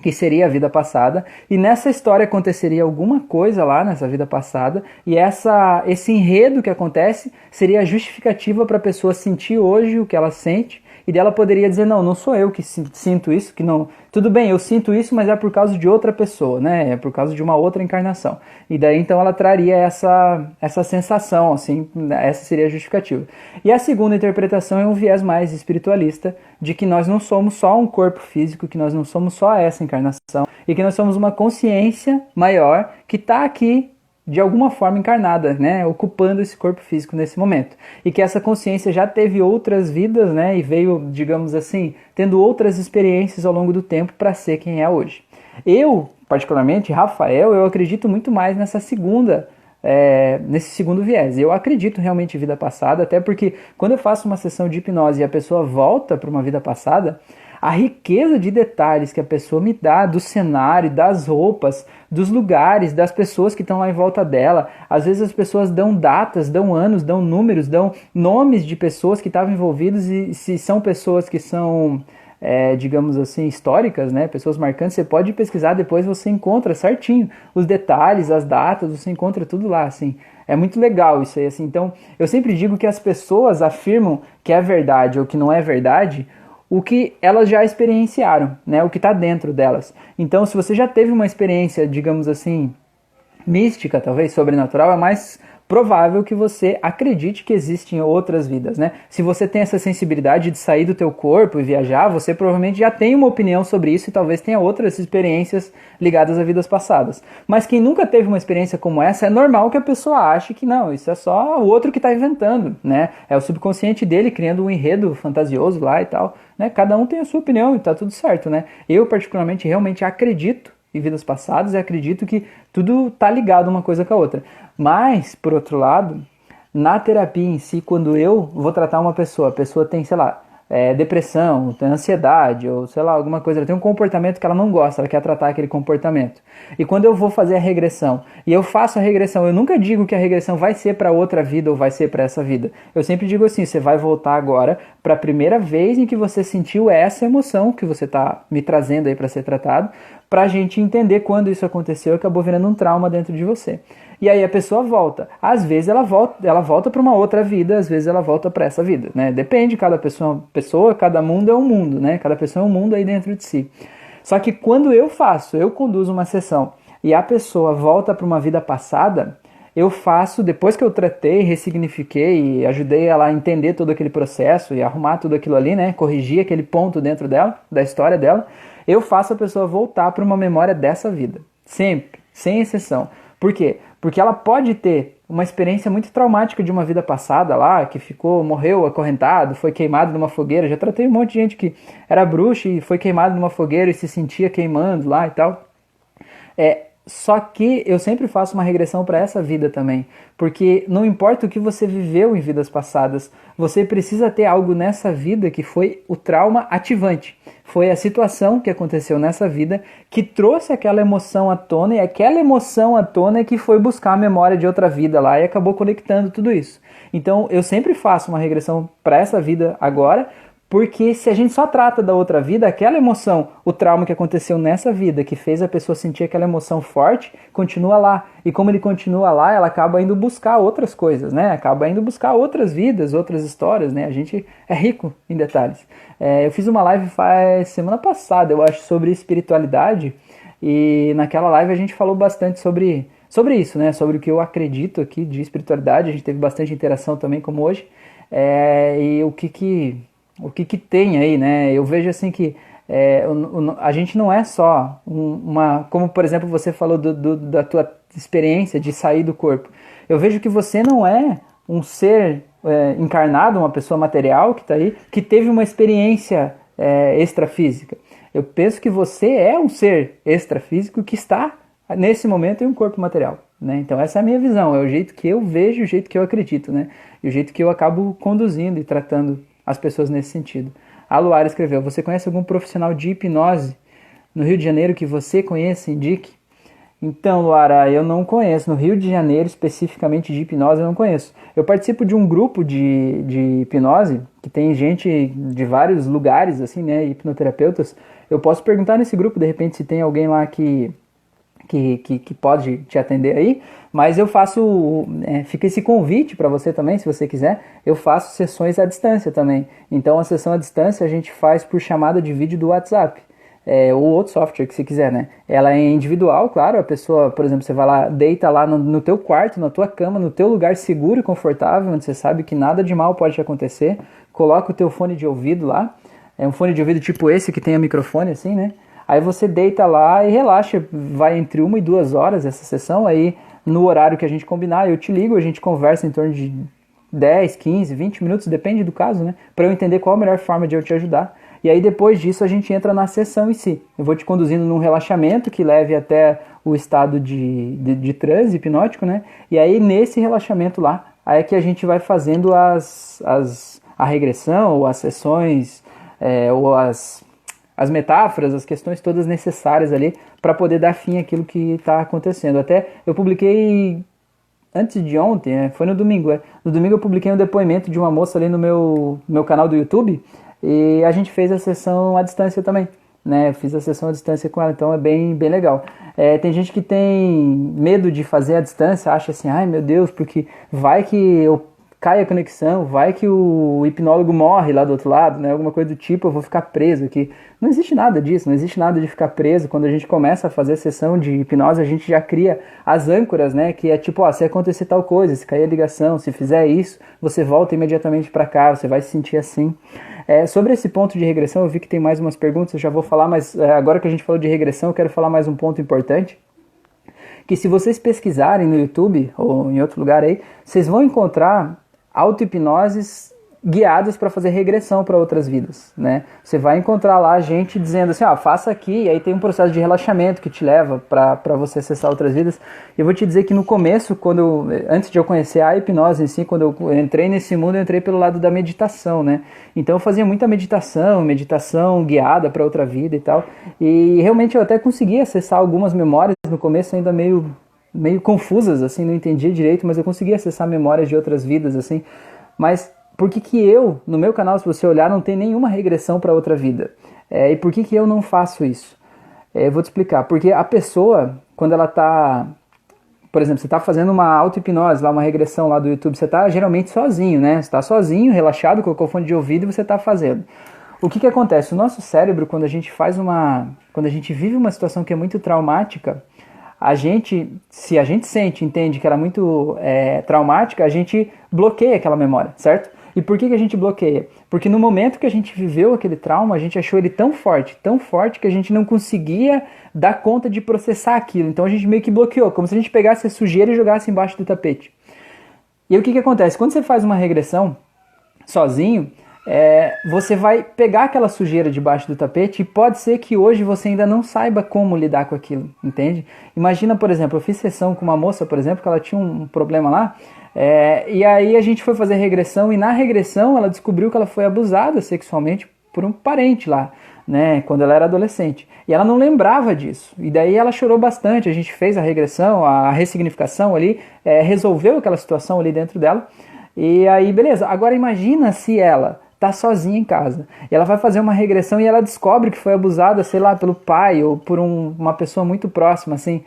[0.01, 4.83] que seria a vida passada, e nessa história aconteceria alguma coisa lá nessa vida passada,
[5.05, 10.05] e essa esse enredo que acontece seria a justificativa para a pessoa sentir hoje o
[10.05, 13.63] que ela sente e dela poderia dizer não, não sou eu que sinto isso, que
[13.63, 16.91] não, tudo bem, eu sinto isso, mas é por causa de outra pessoa, né?
[16.91, 18.39] É por causa de uma outra encarnação.
[18.69, 23.25] E daí então ela traria essa essa sensação, assim, essa seria a justificativa.
[23.63, 27.79] E a segunda interpretação é um viés mais espiritualista de que nós não somos só
[27.79, 31.31] um corpo físico, que nós não somos só essa encarnação e que nós somos uma
[31.31, 33.94] consciência maior que está aqui
[34.27, 37.77] de alguma forma encarnada, né, ocupando esse corpo físico nesse momento.
[38.03, 42.77] E que essa consciência já teve outras vidas, né, e veio, digamos assim, tendo outras
[42.77, 45.23] experiências ao longo do tempo para ser quem é hoje.
[45.65, 49.47] Eu, particularmente, Rafael, eu acredito muito mais nessa segunda
[49.87, 51.37] é, nesse segundo viés.
[51.37, 55.21] Eu acredito realmente em vida passada, até porque quando eu faço uma sessão de hipnose
[55.21, 57.19] e a pessoa volta para uma vida passada,
[57.65, 62.93] a riqueza de detalhes que a pessoa me dá do cenário, das roupas, dos lugares,
[62.93, 64.69] das pessoas que estão lá em volta dela.
[64.87, 69.29] Às vezes as pessoas dão datas, dão anos, dão números, dão nomes de pessoas que
[69.29, 72.03] estavam envolvidas e se são pessoas que são
[72.39, 74.27] é, digamos assim, históricas, né?
[74.27, 79.43] Pessoas marcantes, você pode pesquisar depois, você encontra certinho os detalhes, as datas, você encontra
[79.43, 80.15] tudo lá, assim.
[80.47, 81.63] É muito legal isso aí, assim.
[81.63, 85.63] Então, eu sempre digo que as pessoas afirmam que é verdade ou que não é
[85.63, 86.27] verdade
[86.69, 88.83] o que elas já experienciaram, né?
[88.83, 89.93] O que está dentro delas.
[90.17, 92.73] Então, se você já teve uma experiência, digamos assim,
[93.45, 98.91] mística, talvez sobrenatural, é mais provável que você acredite que existem outras vidas, né?
[99.09, 102.91] Se você tem essa sensibilidade de sair do teu corpo e viajar, você provavelmente já
[102.91, 107.23] tem uma opinião sobre isso e talvez tenha outras experiências ligadas a vidas passadas.
[107.47, 110.67] Mas quem nunca teve uma experiência como essa, é normal que a pessoa ache que
[110.67, 113.09] não, isso é só o outro que está inventando, né?
[113.27, 116.69] É o subconsciente dele criando um enredo fantasioso lá e tal, né?
[116.69, 118.65] Cada um tem a sua opinião e tá tudo certo, né?
[118.87, 124.13] Eu particularmente realmente acredito vidas passadas e acredito que tudo tá ligado uma coisa com
[124.13, 124.43] a outra.
[124.77, 126.21] Mas, por outro lado,
[126.73, 130.43] na terapia em si, quando eu vou tratar uma pessoa, a pessoa tem, sei lá,
[130.69, 134.55] é, depressão, tem ansiedade, ou sei lá, alguma coisa, ela tem um comportamento que ela
[134.55, 136.41] não gosta, ela quer tratar aquele comportamento.
[136.77, 140.07] E quando eu vou fazer a regressão e eu faço a regressão, eu nunca digo
[140.07, 142.71] que a regressão vai ser para outra vida ou vai ser para essa vida.
[142.95, 146.43] Eu sempre digo assim: você vai voltar agora para a primeira vez em que você
[146.43, 149.89] sentiu essa emoção que você está me trazendo aí para ser tratado,
[150.29, 153.79] para a gente entender quando isso aconteceu acabou virando um trauma dentro de você.
[154.19, 155.27] E aí a pessoa volta.
[155.41, 158.65] Às vezes ela volta, ela volta para uma outra vida, às vezes ela volta para
[158.65, 159.31] essa vida, né?
[159.31, 162.17] Depende, cada pessoa, pessoa, cada mundo é um mundo, né?
[162.17, 163.69] Cada pessoa é um mundo aí dentro de si.
[164.23, 166.73] Só que quando eu faço, eu conduzo uma sessão
[167.03, 169.37] e a pessoa volta para uma vida passada,
[169.75, 174.73] eu faço, depois que eu tratei, ressignifiquei e ajudei ela a entender todo aquele processo
[174.73, 175.91] e arrumar tudo aquilo ali, né?
[175.91, 178.47] Corrigir aquele ponto dentro dela, da história dela,
[178.87, 181.41] eu faço a pessoa voltar para uma memória dessa vida.
[181.65, 183.09] Sempre, sem exceção.
[183.39, 183.79] Por quê?
[183.99, 188.43] Porque ela pode ter uma experiência muito traumática de uma vida passada lá, que ficou,
[188.43, 190.69] morreu acorrentado, foi queimado numa fogueira.
[190.69, 191.75] Já tratei um monte de gente que
[192.07, 195.67] era bruxa e foi queimado numa fogueira e se sentia queimando lá e tal.
[196.57, 201.45] É, só que eu sempre faço uma regressão para essa vida também, porque não importa
[201.45, 206.03] o que você viveu em vidas passadas, você precisa ter algo nessa vida que foi
[206.07, 207.37] o trauma ativante.
[207.63, 212.39] Foi a situação que aconteceu nessa vida que trouxe aquela emoção à tona e aquela
[212.39, 215.73] emoção à tona é que foi buscar a memória de outra vida lá e acabou
[215.73, 216.79] conectando tudo isso.
[217.11, 220.29] Então eu sempre faço uma regressão para essa vida agora,
[220.67, 224.57] porque se a gente só trata da outra vida, aquela emoção, o trauma que aconteceu
[224.57, 228.25] nessa vida, que fez a pessoa sentir aquela emoção forte, continua lá.
[228.43, 231.51] E como ele continua lá, ela acaba indo buscar outras coisas, né?
[231.51, 234.05] Acaba indo buscar outras vidas, outras histórias, né?
[234.05, 235.85] A gente é rico em detalhes.
[236.19, 240.15] É, eu fiz uma live faz semana passada, eu acho, sobre espiritualidade.
[240.61, 243.91] E naquela live a gente falou bastante sobre, sobre isso, né?
[243.91, 246.09] Sobre o que eu acredito aqui de espiritualidade.
[246.09, 247.87] A gente teve bastante interação também, como hoje.
[248.31, 250.03] É, e o que que
[250.39, 251.71] o que, que tem aí, né?
[251.71, 252.55] Eu vejo assim que
[252.87, 253.25] é,
[253.79, 255.87] a gente não é só uma.
[255.89, 259.69] Como, por exemplo, você falou do, do, da tua experiência de sair do corpo.
[260.07, 264.75] Eu vejo que você não é um ser é, encarnado, uma pessoa material que está
[264.75, 267.97] aí, que teve uma experiência é, extrafísica.
[268.33, 271.53] Eu penso que você é um ser extrafísico que está,
[271.97, 273.39] nesse momento, em um corpo material.
[273.59, 273.77] Né?
[273.77, 276.17] Então, essa é a minha visão, é o jeito que eu vejo, o jeito que
[276.17, 276.89] eu acredito, né?
[277.23, 280.71] e o jeito que eu acabo conduzindo e tratando as pessoas nesse sentido.
[281.09, 283.75] A Luara escreveu: Você conhece algum profissional de hipnose
[284.33, 286.33] no Rio de Janeiro que você conheça, indique?
[287.01, 288.69] Então, Luara, eu não conheço.
[288.69, 291.33] No Rio de Janeiro, especificamente de hipnose, eu não conheço.
[291.55, 296.81] Eu participo de um grupo de, de hipnose que tem gente de vários lugares, assim,
[296.81, 297.05] né?
[297.05, 297.95] Hipnoterapeutas.
[298.29, 300.91] Eu posso perguntar nesse grupo, de repente, se tem alguém lá que
[301.67, 303.61] que, que, que, pode te atender aí,
[303.91, 308.35] mas eu faço, é, fica esse convite para você também, se você quiser, eu faço
[308.35, 309.67] sessões à distância também.
[309.91, 313.21] Então a sessão à distância a gente faz por chamada de vídeo do WhatsApp.
[313.67, 315.27] É, ou outro software que você quiser, né?
[315.49, 319.01] Ela é individual, claro, a pessoa, por exemplo, você vai lá, deita lá no, no
[319.01, 322.53] teu quarto, na tua cama, no teu lugar seguro e confortável, onde você sabe que
[322.53, 323.97] nada de mal pode te acontecer,
[324.31, 325.95] coloca o teu fone de ouvido lá,
[326.37, 328.73] é um fone de ouvido tipo esse que tem a microfone assim, né?
[329.07, 333.37] Aí você deita lá e relaxa, vai entre uma e duas horas essa sessão, aí
[333.65, 336.53] no horário que a gente combinar, eu te ligo, a gente conversa em torno de
[337.11, 339.35] 10, 15, 20 minutos, depende do caso, né?
[339.55, 341.35] Para eu entender qual a melhor forma de eu te ajudar.
[341.63, 343.81] E aí depois disso a gente entra na sessão em si.
[343.97, 348.57] Eu vou te conduzindo num relaxamento que leve até o estado de, de, de transe
[348.57, 349.23] hipnótico, né?
[349.49, 354.05] E aí nesse relaxamento lá, aí é que a gente vai fazendo as, as, a
[354.05, 355.83] regressão, ou as sessões,
[356.19, 357.24] é, ou as
[357.77, 362.57] as metáforas, as questões todas necessárias ali para poder dar fim àquilo que está acontecendo.
[362.57, 364.03] Até eu publiquei
[364.73, 366.31] antes de ontem, é, foi no domingo.
[366.31, 366.41] É.
[366.63, 369.75] No domingo eu publiquei um depoimento de uma moça ali no meu, meu canal do
[369.75, 370.21] YouTube
[370.61, 372.87] e a gente fez a sessão à distância também.
[373.23, 375.83] Né, fiz a sessão à distância com ela, então é bem, bem legal.
[376.15, 380.11] É, tem gente que tem medo de fazer à distância, acha assim, ai meu Deus,
[380.11, 381.65] porque vai que eu
[382.05, 385.51] cai a conexão, vai que o hipnólogo morre lá do outro lado, né?
[385.51, 387.31] Alguma coisa do tipo, eu vou ficar preso aqui.
[387.59, 389.67] Não existe nada disso, não existe nada de ficar preso.
[389.67, 393.09] Quando a gente começa a fazer a sessão de hipnose, a gente já cria as
[393.09, 393.73] âncoras, né?
[393.73, 396.99] Que é tipo, ó, se acontecer tal coisa, se cair a ligação, se fizer isso,
[397.19, 399.73] você volta imediatamente para cá, você vai se sentir assim.
[400.27, 402.91] É, sobre esse ponto de regressão, eu vi que tem mais umas perguntas, eu já
[402.91, 405.47] vou falar, mas é, agora que a gente falou de regressão, eu quero falar mais
[405.47, 406.37] um ponto importante
[407.47, 411.84] que se vocês pesquisarem no YouTube ou em outro lugar aí, vocês vão encontrar
[412.15, 413.35] auto-hipnoses
[413.65, 416.23] guiadas para fazer regressão para outras vidas, né?
[416.43, 419.73] Você vai encontrar lá gente dizendo assim, ah, faça aqui, e aí tem um processo
[419.73, 422.61] de relaxamento que te leva para você acessar outras vidas.
[422.95, 425.75] E eu vou te dizer que no começo, quando eu, antes de eu conhecer a
[425.75, 429.41] hipnose em si, quando eu entrei nesse mundo, eu entrei pelo lado da meditação, né?
[429.75, 433.43] Então eu fazia muita meditação, meditação guiada para outra vida e tal.
[433.81, 437.43] E realmente eu até consegui acessar algumas memórias no começo ainda meio
[437.95, 442.03] meio confusas assim, não entendia direito, mas eu consegui acessar memórias de outras vidas assim.
[442.57, 446.19] Mas por que, que eu, no meu canal, se você olhar, não tem nenhuma regressão
[446.19, 446.91] para outra vida?
[447.29, 448.95] É, e por que, que eu não faço isso?
[449.53, 450.25] É, eu vou te explicar.
[450.25, 452.45] Porque a pessoa, quando ela está.
[453.31, 456.47] Por exemplo, você está fazendo uma auto-hipnose, lá, uma regressão lá do YouTube, você está
[456.47, 457.55] geralmente sozinho, né?
[457.55, 460.45] Você está sozinho, relaxado, colocou fone de ouvido e você está fazendo.
[461.01, 461.73] O que, que acontece?
[461.73, 463.67] O nosso cérebro, quando a gente faz uma.
[463.91, 466.23] Quando a gente vive uma situação que é muito traumática,
[466.85, 471.31] a gente, se a gente sente, entende que ela é muito é, traumática, a gente
[471.51, 472.91] bloqueia aquela memória, certo?
[473.15, 474.27] E por que, que a gente bloqueia?
[474.51, 477.75] Porque no momento que a gente viveu aquele trauma, a gente achou ele tão forte,
[477.81, 479.63] tão forte, que a gente não conseguia
[479.95, 481.49] dar conta de processar aquilo.
[481.49, 484.11] Então a gente meio que bloqueou, como se a gente pegasse a sujeira e jogasse
[484.11, 484.93] embaixo do tapete.
[485.89, 486.55] E aí o que, que acontece?
[486.55, 487.75] Quando você faz uma regressão
[488.45, 489.11] sozinho,
[489.47, 493.89] é, você vai pegar aquela sujeira debaixo do tapete e pode ser que hoje você
[493.89, 496.25] ainda não saiba como lidar com aquilo, entende?
[496.55, 499.47] Imagina, por exemplo, eu fiz sessão com uma moça, por exemplo, que ela tinha um
[499.47, 500.15] problema lá,
[500.55, 504.25] é, e aí a gente foi fazer regressão e na regressão ela descobriu que ela
[504.25, 506.91] foi abusada sexualmente por um parente lá,
[507.27, 508.67] né, quando ela era adolescente.
[508.87, 510.13] E ela não lembrava disso.
[510.17, 511.49] E daí ela chorou bastante.
[511.49, 516.27] A gente fez a regressão, a ressignificação ali, é, resolveu aquela situação ali dentro dela.
[516.77, 517.67] E aí, beleza.
[517.67, 520.47] Agora imagina se ela tá sozinha em casa.
[520.69, 523.75] E ela vai fazer uma regressão e ela descobre que foi abusada, sei lá, pelo
[523.75, 526.43] pai ou por um, uma pessoa muito próxima, assim.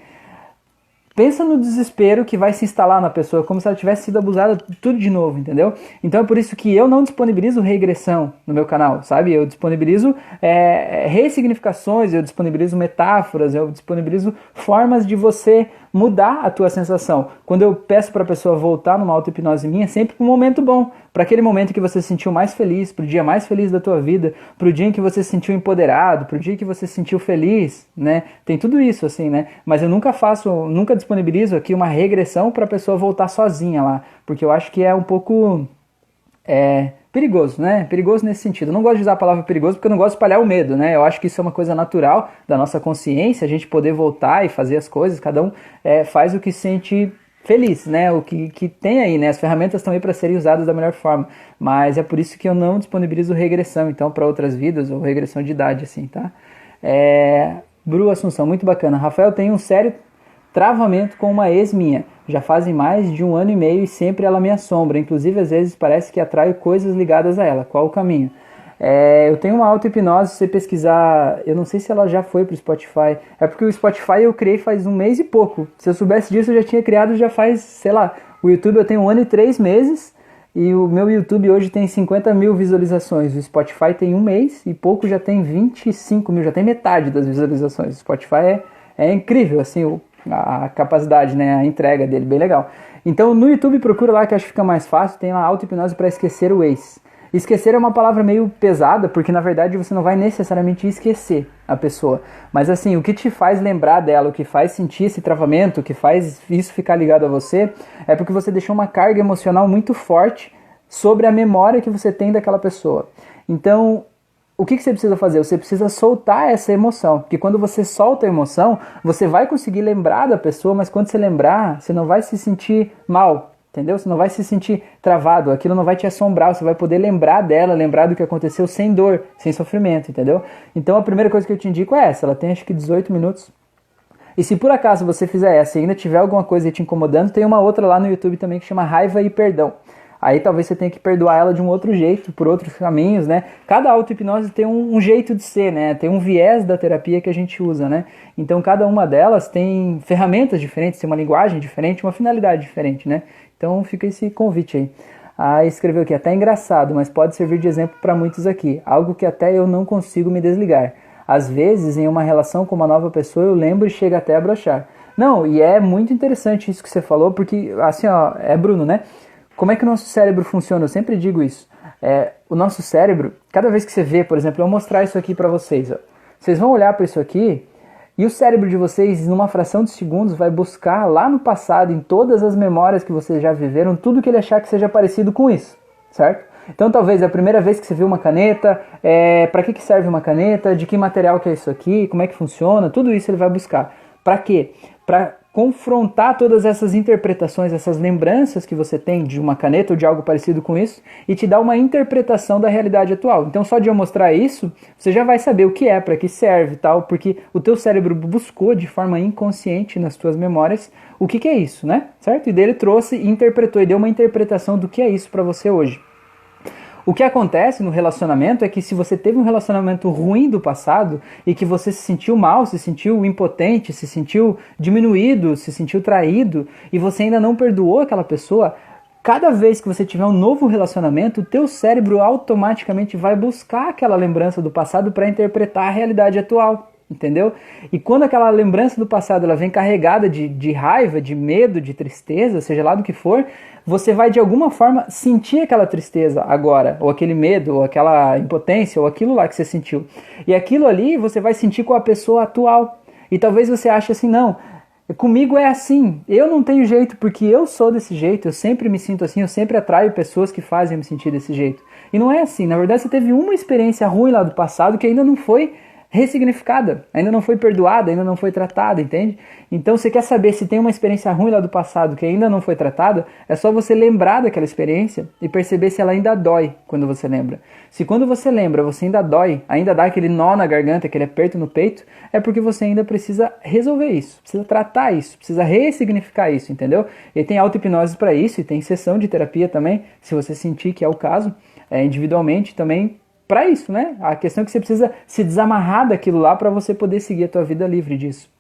[1.18, 4.56] Pensa no desespero que vai se instalar na pessoa, como se ela tivesse sido abusada
[4.80, 5.74] tudo de novo, entendeu?
[6.00, 9.32] Então é por isso que eu não disponibilizo regressão no meu canal, sabe?
[9.32, 16.68] Eu disponibilizo é, ressignificações, eu disponibilizo metáforas, eu disponibilizo formas de você mudar a tua
[16.68, 17.28] sensação.
[17.46, 20.90] Quando eu peço para a pessoa voltar numa auto-hipnose minha, é sempre um momento bom,
[21.12, 23.80] para aquele momento que você se sentiu mais feliz, para o dia mais feliz da
[23.80, 26.64] tua vida, para o dia em que você se sentiu empoderado, para o dia que
[26.64, 28.24] você se sentiu feliz, né?
[28.44, 29.48] Tem tudo isso assim, né?
[29.64, 34.02] Mas eu nunca faço, nunca disponibilizo aqui uma regressão para a pessoa voltar sozinha lá,
[34.26, 35.66] porque eu acho que é um pouco
[36.44, 37.84] é, perigoso, né?
[37.84, 38.68] Perigoso nesse sentido.
[38.68, 40.46] Eu não gosto de usar a palavra perigoso porque eu não gosto de espalhar o
[40.46, 40.94] medo, né?
[40.94, 44.46] Eu acho que isso é uma coisa natural da nossa consciência, a gente poder voltar
[44.46, 45.50] e fazer as coisas, cada um
[45.82, 47.12] é, faz o que sente
[47.42, 48.12] feliz, né?
[48.12, 49.28] O que, que tem aí, né?
[49.28, 52.48] As ferramentas estão aí para serem usadas da melhor forma, mas é por isso que
[52.48, 56.30] eu não disponibilizo regressão, então, para outras vidas ou regressão de idade, assim, tá?
[56.82, 57.56] É...
[57.84, 58.98] Bru Assunção, muito bacana.
[58.98, 59.94] Rafael tem um sério
[60.52, 62.04] travamento com uma ex minha.
[62.28, 64.98] Já fazem mais de um ano e meio e sempre ela me assombra.
[64.98, 67.64] Inclusive, às vezes parece que atraio coisas ligadas a ela.
[67.64, 68.30] Qual o caminho?
[68.80, 72.44] É, eu tenho uma auto-hipnose, se você pesquisar, eu não sei se ela já foi
[72.44, 73.18] pro Spotify.
[73.40, 75.66] É porque o Spotify eu criei faz um mês e pouco.
[75.78, 78.84] Se eu soubesse disso, eu já tinha criado já faz, sei lá, o YouTube eu
[78.84, 80.14] tenho um ano e três meses.
[80.54, 83.34] E o meu YouTube hoje tem 50 mil visualizações.
[83.36, 87.26] O Spotify tem um mês e pouco já tem 25 mil, já tem metade das
[87.26, 87.96] visualizações.
[87.96, 88.62] O Spotify é,
[88.96, 90.00] é incrível, assim,
[90.30, 92.70] a capacidade, né, a entrega dele, bem legal.
[93.04, 96.08] Então no YouTube procura lá que acho que fica mais fácil, tem lá auto-hipnose para
[96.08, 97.00] esquecer o ex.
[97.32, 101.76] Esquecer é uma palavra meio pesada, porque na verdade você não vai necessariamente esquecer a
[101.76, 102.22] pessoa.
[102.50, 105.82] Mas assim, o que te faz lembrar dela, o que faz sentir esse travamento, o
[105.82, 107.70] que faz isso ficar ligado a você,
[108.06, 110.54] é porque você deixou uma carga emocional muito forte
[110.88, 113.10] sobre a memória que você tem daquela pessoa.
[113.46, 114.06] Então,
[114.58, 115.38] o que, que você precisa fazer?
[115.38, 117.20] Você precisa soltar essa emoção.
[117.20, 121.16] Porque quando você solta a emoção, você vai conseguir lembrar da pessoa, mas quando você
[121.16, 123.98] lembrar, você não vai se sentir mal entendeu?
[123.98, 127.42] Você não vai se sentir travado, aquilo não vai te assombrar, você vai poder lembrar
[127.42, 130.42] dela, lembrar do que aconteceu sem dor, sem sofrimento, entendeu?
[130.74, 133.12] Então a primeira coisa que eu te indico é essa, ela tem acho que 18
[133.12, 133.52] minutos.
[134.36, 137.44] E se por acaso você fizer essa e ainda tiver alguma coisa te incomodando, tem
[137.44, 139.74] uma outra lá no YouTube também que chama Raiva e Perdão.
[140.20, 143.44] Aí talvez você tenha que perdoar ela de um outro jeito, por outros caminhos, né?
[143.66, 145.94] Cada auto-hipnose tem um, um, jeito de ser, né?
[145.94, 148.04] Tem um viés da terapia que a gente usa, né?
[148.36, 153.22] Então cada uma delas tem ferramentas diferentes, tem uma linguagem diferente, uma finalidade diferente, né?
[153.56, 154.90] Então fica esse convite aí.
[155.36, 158.82] Ah, escreveu aqui, até engraçado, mas pode servir de exemplo para muitos aqui.
[158.84, 160.94] Algo que até eu não consigo me desligar.
[161.28, 164.40] Às vezes, em uma relação com uma nova pessoa, eu lembro e chega até a
[164.40, 164.88] brochar.
[165.16, 169.02] Não, e é muito interessante isso que você falou, porque, assim, ó, é Bruno, né?
[169.58, 170.84] Como é que o nosso cérebro funciona?
[170.84, 171.68] Eu sempre digo isso.
[172.00, 175.18] É, o nosso cérebro, cada vez que você vê, por exemplo, eu vou mostrar isso
[175.18, 175.90] aqui para vocês.
[175.90, 175.96] Ó.
[176.38, 177.66] Vocês vão olhar para isso aqui
[178.16, 181.98] e o cérebro de vocês, numa fração de segundos, vai buscar lá no passado, em
[181.98, 185.50] todas as memórias que vocês já viveram, tudo que ele achar que seja parecido com
[185.50, 185.76] isso,
[186.12, 186.44] certo?
[186.68, 189.82] Então talvez é a primeira vez que você viu uma caneta, é, para que, que
[189.82, 193.12] serve uma caneta, de que material que é isso aqui, como é que funciona, tudo
[193.12, 193.92] isso ele vai buscar.
[194.22, 194.72] Para quê?
[195.04, 200.06] Para confrontar todas essas interpretações, essas lembranças que você tem de uma caneta ou de
[200.06, 203.48] algo parecido com isso e te dar uma interpretação da realidade atual.
[203.48, 206.28] Então, só de eu mostrar isso, você já vai saber o que é, para que
[206.28, 211.40] serve, tal, porque o teu cérebro buscou de forma inconsciente nas tuas memórias o que,
[211.40, 212.10] que é isso, né?
[212.20, 212.48] Certo?
[212.48, 216.00] E dele trouxe interpretou e deu uma interpretação do que é isso para você hoje.
[217.08, 221.22] O que acontece no relacionamento é que se você teve um relacionamento ruim do passado
[221.46, 226.68] e que você se sentiu mal, se sentiu impotente, se sentiu diminuído, se sentiu traído
[226.92, 228.76] e você ainda não perdoou aquela pessoa,
[229.22, 234.14] cada vez que você tiver um novo relacionamento, o teu cérebro automaticamente vai buscar aquela
[234.14, 237.54] lembrança do passado para interpretar a realidade atual entendeu?
[237.90, 241.94] E quando aquela lembrança do passado ela vem carregada de, de raiva, de medo, de
[241.94, 243.46] tristeza, seja lá do que for,
[243.88, 249.00] você vai de alguma forma sentir aquela tristeza agora, ou aquele medo, ou aquela impotência,
[249.00, 250.04] ou aquilo lá que você sentiu.
[250.46, 253.00] E aquilo ali você vai sentir com a pessoa atual.
[253.30, 254.56] E talvez você ache assim, não,
[255.16, 258.98] comigo é assim, eu não tenho jeito porque eu sou desse jeito, eu sempre me
[258.98, 261.82] sinto assim, eu sempre atraio pessoas que fazem me sentir desse jeito.
[262.12, 265.06] E não é assim, na verdade você teve uma experiência ruim lá do passado que
[265.06, 265.72] ainda não foi
[266.10, 269.38] ressignificada, ainda não foi perdoada, ainda não foi tratada, entende?
[269.70, 272.62] Então, você quer saber se tem uma experiência ruim lá do passado que ainda não
[272.62, 277.06] foi tratada, é só você lembrar daquela experiência e perceber se ela ainda dói quando
[277.06, 277.60] você lembra.
[277.90, 281.58] Se quando você lembra você ainda dói, ainda dá aquele nó na garganta, aquele aperto
[281.58, 286.72] no peito, é porque você ainda precisa resolver isso, precisa tratar isso, precisa ressignificar isso,
[286.72, 287.04] entendeu?
[287.34, 291.04] E tem auto-hipnose para isso e tem sessão de terapia também, se você sentir que
[291.04, 291.54] é o caso,
[291.90, 293.18] é, individualmente também
[293.48, 294.14] para isso, né?
[294.20, 297.48] A questão é que você precisa se desamarrar daquilo lá para você poder seguir a
[297.48, 298.50] tua vida livre disso.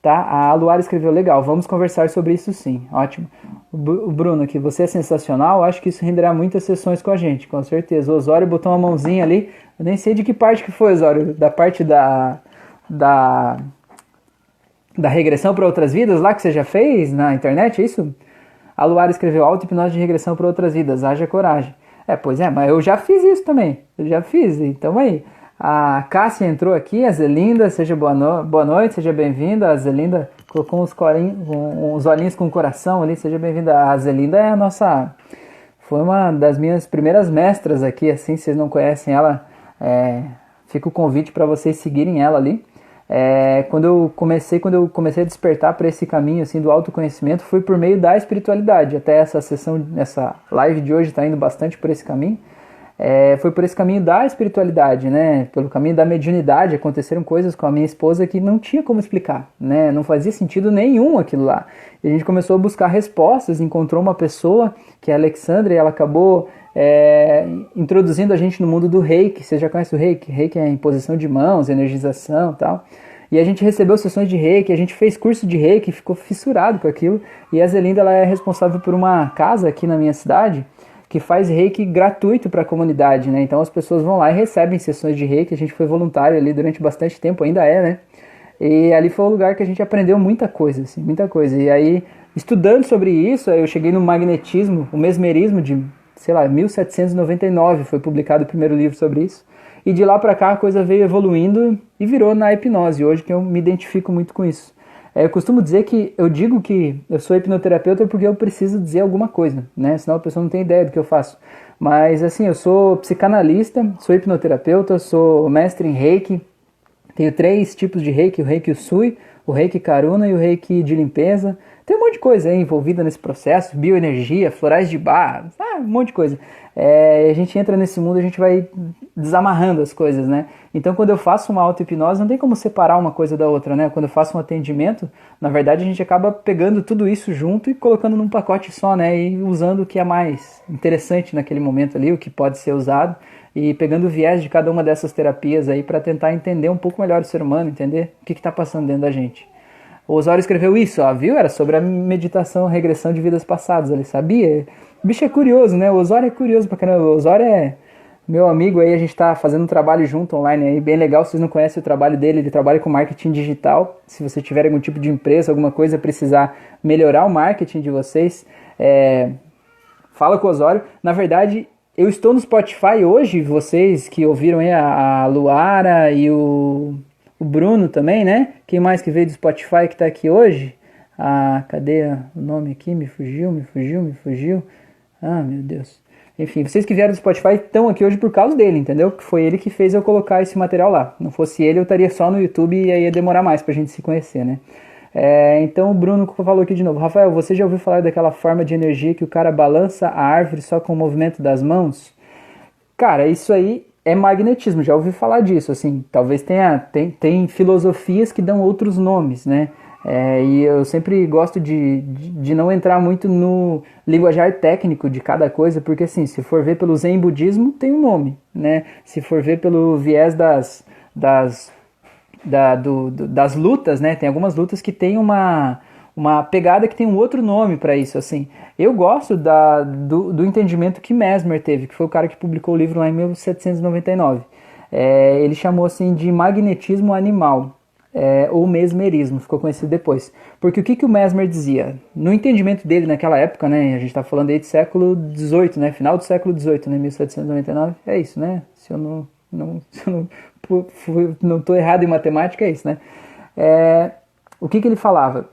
[0.00, 0.22] Tá?
[0.22, 2.86] A Luara escreveu legal, vamos conversar sobre isso sim.
[2.92, 3.26] Ótimo.
[3.72, 7.46] O Bruno aqui, você é sensacional, acho que isso renderá muitas sessões com a gente,
[7.46, 8.12] com certeza.
[8.12, 11.34] O Osório botou uma mãozinha ali, eu nem sei de que parte que foi, Osório,
[11.34, 12.38] da parte da
[12.88, 13.56] da
[14.96, 18.14] da regressão para outras vidas lá que você já fez na internet, é isso?
[18.76, 21.74] A Luara escreveu auto-hipnose de regressão para outras vidas, haja coragem.
[22.06, 23.80] É, pois é, mas eu já fiz isso também.
[23.96, 25.24] Eu já fiz, então aí.
[25.58, 28.42] A Cássia entrou aqui, a Zelinda, seja boa, no...
[28.44, 29.70] boa noite, seja bem-vinda.
[29.70, 33.90] A Zelinda colocou uns, corinhos, uns olhinhos com coração ali, seja bem-vinda.
[33.90, 35.14] A Zelinda é a nossa.
[35.78, 39.46] Foi uma das minhas primeiras mestras aqui, assim, se vocês não conhecem ela,
[39.80, 40.24] é...
[40.66, 42.64] fica o convite para vocês seguirem ela ali.
[43.08, 47.42] É, quando eu comecei, quando eu comecei a despertar para esse caminho assim do autoconhecimento,
[47.42, 48.96] foi por meio da espiritualidade.
[48.96, 52.38] Até essa sessão, essa live de hoje está indo bastante por esse caminho.
[52.96, 55.48] É, foi por esse caminho da espiritualidade, né?
[55.52, 59.50] Pelo caminho da mediunidade, aconteceram coisas com a minha esposa que não tinha como explicar,
[59.58, 59.90] né?
[59.90, 61.66] Não fazia sentido nenhum aquilo lá.
[62.02, 65.76] E a gente começou a buscar respostas, encontrou uma pessoa, que é a Alexandra, e
[65.76, 67.46] ela acabou é,
[67.76, 69.44] introduzindo a gente no mundo do reiki.
[69.44, 70.32] Você já conhece o reiki?
[70.32, 72.84] Reiki é imposição de mãos, energização tal.
[73.30, 76.78] E a gente recebeu sessões de reiki, a gente fez curso de reiki, ficou fissurado
[76.78, 77.20] com aquilo.
[77.52, 80.64] E a Zelinda ela é responsável por uma casa aqui na minha cidade
[81.08, 83.40] que faz reiki gratuito para a comunidade, né?
[83.40, 85.54] Então as pessoas vão lá e recebem sessões de reiki.
[85.54, 87.98] A gente foi voluntário ali durante bastante tempo, ainda é, né?
[88.60, 91.56] E ali foi o lugar que a gente aprendeu muita coisa, assim, muita coisa.
[91.60, 92.02] E aí,
[92.34, 95.80] estudando sobre isso, eu cheguei no magnetismo, o mesmerismo de
[96.16, 99.44] sei lá, 1799 foi publicado o primeiro livro sobre isso.
[99.86, 103.32] E de lá para cá a coisa veio evoluindo e virou na hipnose, hoje que
[103.32, 104.74] eu me identifico muito com isso.
[105.14, 109.00] É, eu costumo dizer que eu digo que eu sou hipnoterapeuta porque eu preciso dizer
[109.00, 109.96] alguma coisa, né?
[109.96, 111.38] Senão a pessoa não tem ideia do que eu faço.
[111.78, 116.40] Mas assim, eu sou psicanalista, sou hipnoterapeuta, sou mestre em reiki,
[117.14, 120.96] tenho três tipos de reiki, o reiki Usui, o reiki Karuna e o reiki de
[120.96, 121.56] limpeza.
[121.86, 125.86] Tem um monte de coisa aí envolvida nesse processo, bioenergia, florais de bar, ah, um
[125.86, 126.38] monte de coisa.
[126.74, 128.66] É, a gente entra nesse mundo, a gente vai
[129.14, 130.46] desamarrando as coisas, né?
[130.72, 133.90] Então, quando eu faço uma auto-hipnose, não tem como separar uma coisa da outra, né?
[133.90, 137.74] Quando eu faço um atendimento, na verdade, a gente acaba pegando tudo isso junto e
[137.74, 139.16] colocando num pacote só, né?
[139.16, 143.14] E usando o que é mais interessante naquele momento ali, o que pode ser usado,
[143.54, 147.00] e pegando o viés de cada uma dessas terapias aí para tentar entender um pouco
[147.02, 149.46] melhor o ser humano, entender o que está passando dentro da gente.
[150.06, 151.36] O Osório escreveu isso, ó, viu?
[151.38, 153.90] Era sobre a meditação, regressão de vidas passadas.
[153.90, 154.66] Ele sabia?
[155.02, 155.90] O bicho é curioso, né?
[155.90, 157.04] O Osório é curioso pra caramba.
[157.04, 157.74] O Osório é
[158.26, 161.24] meu amigo aí, a gente tá fazendo um trabalho junto online aí, bem legal.
[161.24, 164.00] Se vocês não conhecem o trabalho dele, ele trabalha com marketing digital.
[164.06, 168.46] Se você tiver algum tipo de empresa, alguma coisa, precisar melhorar o marketing de vocês,
[168.78, 169.30] é...
[170.12, 170.82] fala com o Osório.
[171.02, 176.94] Na verdade, eu estou no Spotify hoje, vocês que ouviram aí a Luara e o
[177.38, 178.54] o Bruno também, né?
[178.66, 180.74] Quem mais que veio do Spotify que tá aqui hoje?
[181.18, 182.94] Ah, cadê o nome aqui?
[182.94, 184.62] Me fugiu, me fugiu, me fugiu.
[185.22, 186.02] Ah, meu Deus.
[186.38, 189.12] Enfim, vocês que vieram do Spotify estão aqui hoje por causa dele, entendeu?
[189.12, 191.14] Que foi ele que fez eu colocar esse material lá.
[191.20, 193.92] Não fosse ele, eu estaria só no YouTube e aí ia demorar mais pra gente
[193.92, 194.58] se conhecer, né?
[195.14, 196.98] É, então o Bruno falou aqui de novo.
[196.98, 200.60] Rafael, você já ouviu falar daquela forma de energia que o cara balança a árvore
[200.60, 202.12] só com o movimento das mãos?
[202.96, 208.30] Cara, isso aí é magnetismo, já ouvi falar disso, assim, talvez tenha, tem, tem filosofias
[208.30, 209.70] que dão outros nomes, né?
[210.06, 215.18] É, e eu sempre gosto de, de, de, não entrar muito no linguajar técnico de
[215.18, 218.84] cada coisa, porque assim, se for ver pelo Zen budismo, tem um nome, né?
[219.02, 220.84] Se for ver pelo viés das,
[221.16, 221.72] das,
[222.44, 224.14] da, do, do, das lutas, né?
[224.14, 225.80] Tem algumas lutas que tem uma,
[226.16, 228.48] uma pegada que tem um outro nome para isso, assim.
[228.78, 232.74] Eu gosto da, do, do entendimento que Mesmer teve, que foi o cara que publicou
[232.74, 234.42] o livro lá em 1799.
[234.92, 237.78] É, ele chamou assim de magnetismo animal
[238.14, 240.32] é, ou mesmerismo, ficou conhecido depois.
[240.60, 241.96] Porque o que, que o Mesmer dizia?
[242.14, 245.92] No entendimento dele naquela época, né, a gente está falando aí de século XVIII, né,
[245.92, 248.62] final do século XVIII, né, 1799, é isso, né?
[248.74, 250.28] Se eu não não, se eu
[251.40, 252.98] não, não errado em matemática, é isso, né?
[253.56, 254.10] É,
[254.60, 255.48] o que, que ele falava?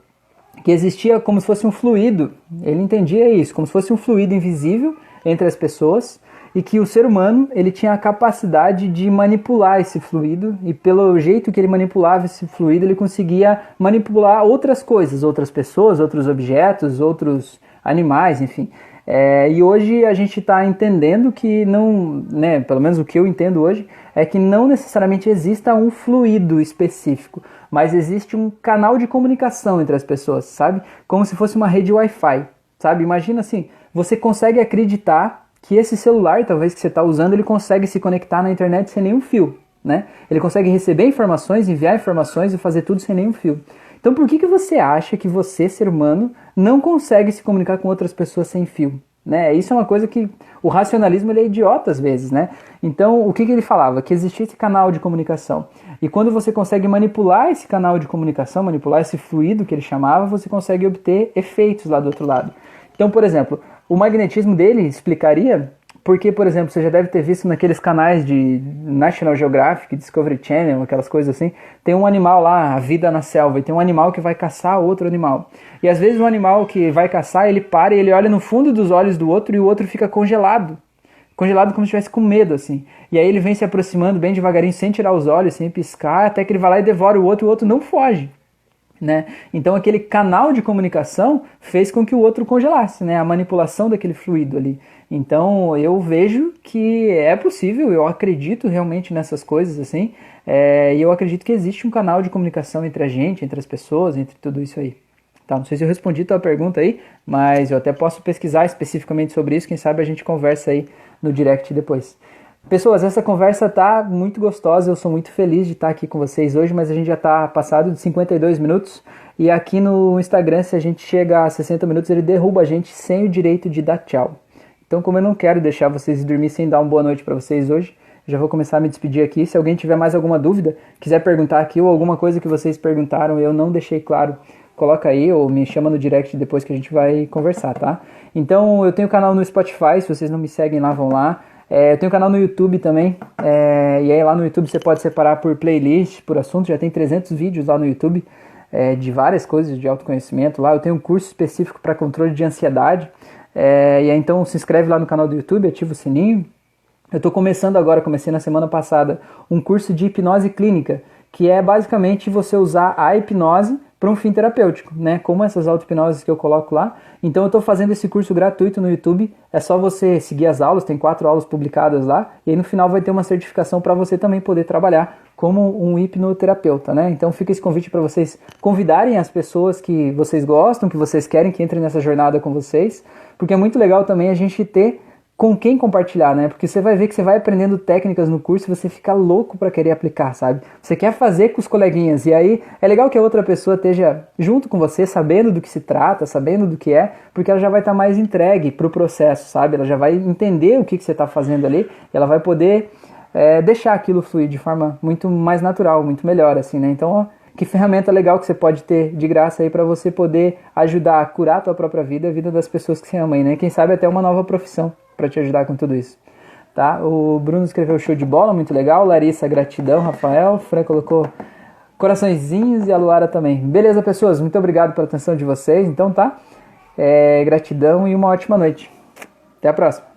[0.64, 2.32] Que existia como se fosse um fluido,
[2.62, 6.20] ele entendia isso, como se fosse um fluido invisível entre as pessoas,
[6.54, 11.18] e que o ser humano ele tinha a capacidade de manipular esse fluido e pelo
[11.18, 17.00] jeito que ele manipulava esse fluido ele conseguia manipular outras coisas, outras pessoas, outros objetos,
[17.00, 18.70] outros animais, enfim.
[19.06, 23.26] É, e hoje a gente está entendendo que não, né, pelo menos o que eu
[23.26, 27.42] entendo hoje, é que não necessariamente exista um fluido específico,
[27.72, 30.82] mas existe um canal de comunicação entre as pessoas, sabe?
[31.08, 32.46] Como se fosse uma rede Wi-Fi,
[32.78, 33.02] sabe?
[33.02, 37.86] Imagina assim, você consegue acreditar que esse celular, talvez que você está usando, ele consegue
[37.86, 40.04] se conectar na internet sem nenhum fio, né?
[40.30, 43.58] Ele consegue receber informações, enviar informações e fazer tudo sem nenhum fio.
[43.98, 47.88] Então por que, que você acha que você, ser humano, não consegue se comunicar com
[47.88, 49.00] outras pessoas sem fio?
[49.24, 49.54] Né?
[49.54, 50.28] Isso é uma coisa que
[50.62, 52.50] o racionalismo é idiota às vezes, né?
[52.82, 54.02] Então, o que, que ele falava?
[54.02, 55.68] Que existia esse canal de comunicação.
[56.02, 60.26] E quando você consegue manipular esse canal de comunicação, manipular esse fluido que ele chamava,
[60.26, 62.52] você consegue obter efeitos lá do outro lado.
[62.92, 65.72] Então, por exemplo, o magnetismo dele explicaria
[66.04, 70.82] porque, por exemplo, você já deve ter visto naqueles canais de National Geographic, Discovery Channel,
[70.82, 71.52] aquelas coisas assim,
[71.84, 74.80] tem um animal lá, a vida na selva, e tem um animal que vai caçar
[74.80, 75.48] outro animal.
[75.80, 78.72] E às vezes o animal que vai caçar, ele para e ele olha no fundo
[78.72, 80.76] dos olhos do outro e o outro fica congelado.
[81.42, 82.84] Congelado como se estivesse com medo, assim.
[83.10, 86.44] E aí ele vem se aproximando bem devagarinho, sem tirar os olhos, sem piscar, até
[86.44, 88.30] que ele vai lá e devora o outro e o outro não foge.
[89.00, 89.26] Né?
[89.52, 93.18] Então aquele canal de comunicação fez com que o outro congelasse, né?
[93.18, 94.78] A manipulação daquele fluido ali.
[95.10, 100.14] Então eu vejo que é possível, eu acredito realmente nessas coisas assim,
[100.46, 103.66] é, e eu acredito que existe um canal de comunicação entre a gente, entre as
[103.66, 104.96] pessoas, entre tudo isso aí.
[105.44, 108.64] Tá, não sei se eu respondi a tua pergunta aí, mas eu até posso pesquisar
[108.64, 110.86] especificamente sobre isso, quem sabe a gente conversa aí
[111.22, 112.18] no direct depois.
[112.68, 116.56] Pessoas, essa conversa tá muito gostosa, eu sou muito feliz de estar aqui com vocês
[116.56, 119.02] hoje, mas a gente já está passado de 52 minutos
[119.38, 122.92] e aqui no Instagram, se a gente chega a 60 minutos, ele derruba a gente
[122.92, 124.36] sem o direito de dar tchau.
[124.86, 127.70] Então, como eu não quero deixar vocês dormir sem dar uma boa noite para vocês
[127.70, 127.96] hoje,
[128.26, 129.44] já vou começar a me despedir aqui.
[129.44, 133.40] Se alguém tiver mais alguma dúvida, quiser perguntar aqui ou alguma coisa que vocês perguntaram
[133.40, 134.36] eu não deixei claro,
[134.76, 138.00] coloca aí ou me chama no direct depois que a gente vai conversar, tá?
[138.34, 141.42] Então, eu tenho canal no Spotify, se vocês não me seguem lá, vão lá.
[141.68, 145.00] É, eu tenho canal no YouTube também, é, e aí lá no YouTube você pode
[145.00, 148.22] separar por playlist, por assunto, já tem 300 vídeos lá no YouTube
[148.70, 150.74] é, de várias coisas de autoconhecimento lá.
[150.74, 153.10] Eu tenho um curso específico para controle de ansiedade,
[153.54, 156.44] é, e aí então se inscreve lá no canal do YouTube, ativa o sininho.
[157.10, 159.20] Eu estou começando agora, comecei na semana passada,
[159.50, 164.32] um curso de hipnose clínica, que é basicamente você usar a hipnose para um fim
[164.32, 165.20] terapêutico, né?
[165.20, 166.96] Como essas auto-hipnoses que eu coloco lá.
[167.22, 169.32] Então eu estou fazendo esse curso gratuito no YouTube.
[169.52, 172.32] É só você seguir as aulas, tem quatro aulas publicadas lá.
[172.44, 175.96] E aí no final vai ter uma certificação para você também poder trabalhar como um
[175.96, 177.10] hipnoterapeuta, né?
[177.10, 181.52] Então fica esse convite para vocês convidarem as pessoas que vocês gostam, que vocês querem
[181.52, 183.04] que entrem nessa jornada com vocês,
[183.38, 185.00] porque é muito legal também a gente ter
[185.42, 186.46] com quem compartilhar, né?
[186.46, 189.58] Porque você vai ver que você vai aprendendo técnicas no curso e você fica louco
[189.58, 190.60] para querer aplicar, sabe?
[190.80, 194.22] Você quer fazer com os coleguinhas e aí é legal que a outra pessoa esteja
[194.38, 197.68] junto com você, sabendo do que se trata, sabendo do que é, porque ela já
[197.68, 199.74] vai estar tá mais entregue pro processo, sabe?
[199.74, 202.92] Ela já vai entender o que, que você está fazendo ali e ela vai poder
[203.34, 206.88] é, deixar aquilo fluir de forma muito mais natural, muito melhor, assim, né?
[206.88, 207.26] Então, ó,
[207.56, 211.26] que ferramenta legal que você pode ter de graça aí para você poder ajudar a
[211.26, 213.56] curar a tua própria vida, a vida das pessoas que você ama, né?
[213.56, 216.18] Quem sabe até uma nova profissão para te ajudar com tudo isso.
[216.74, 217.04] Tá?
[217.04, 219.04] O Bruno escreveu show de bola, muito legal.
[219.04, 220.00] Larissa, gratidão.
[220.00, 221.28] Rafael, Fran colocou
[221.98, 223.58] coraçõezinhos e a Luara também.
[223.58, 224.40] Beleza, pessoas?
[224.40, 225.86] Muito obrigado pela atenção de vocês.
[225.86, 226.38] Então tá.
[226.96, 228.90] É, gratidão e uma ótima noite.
[229.58, 230.11] Até a próxima.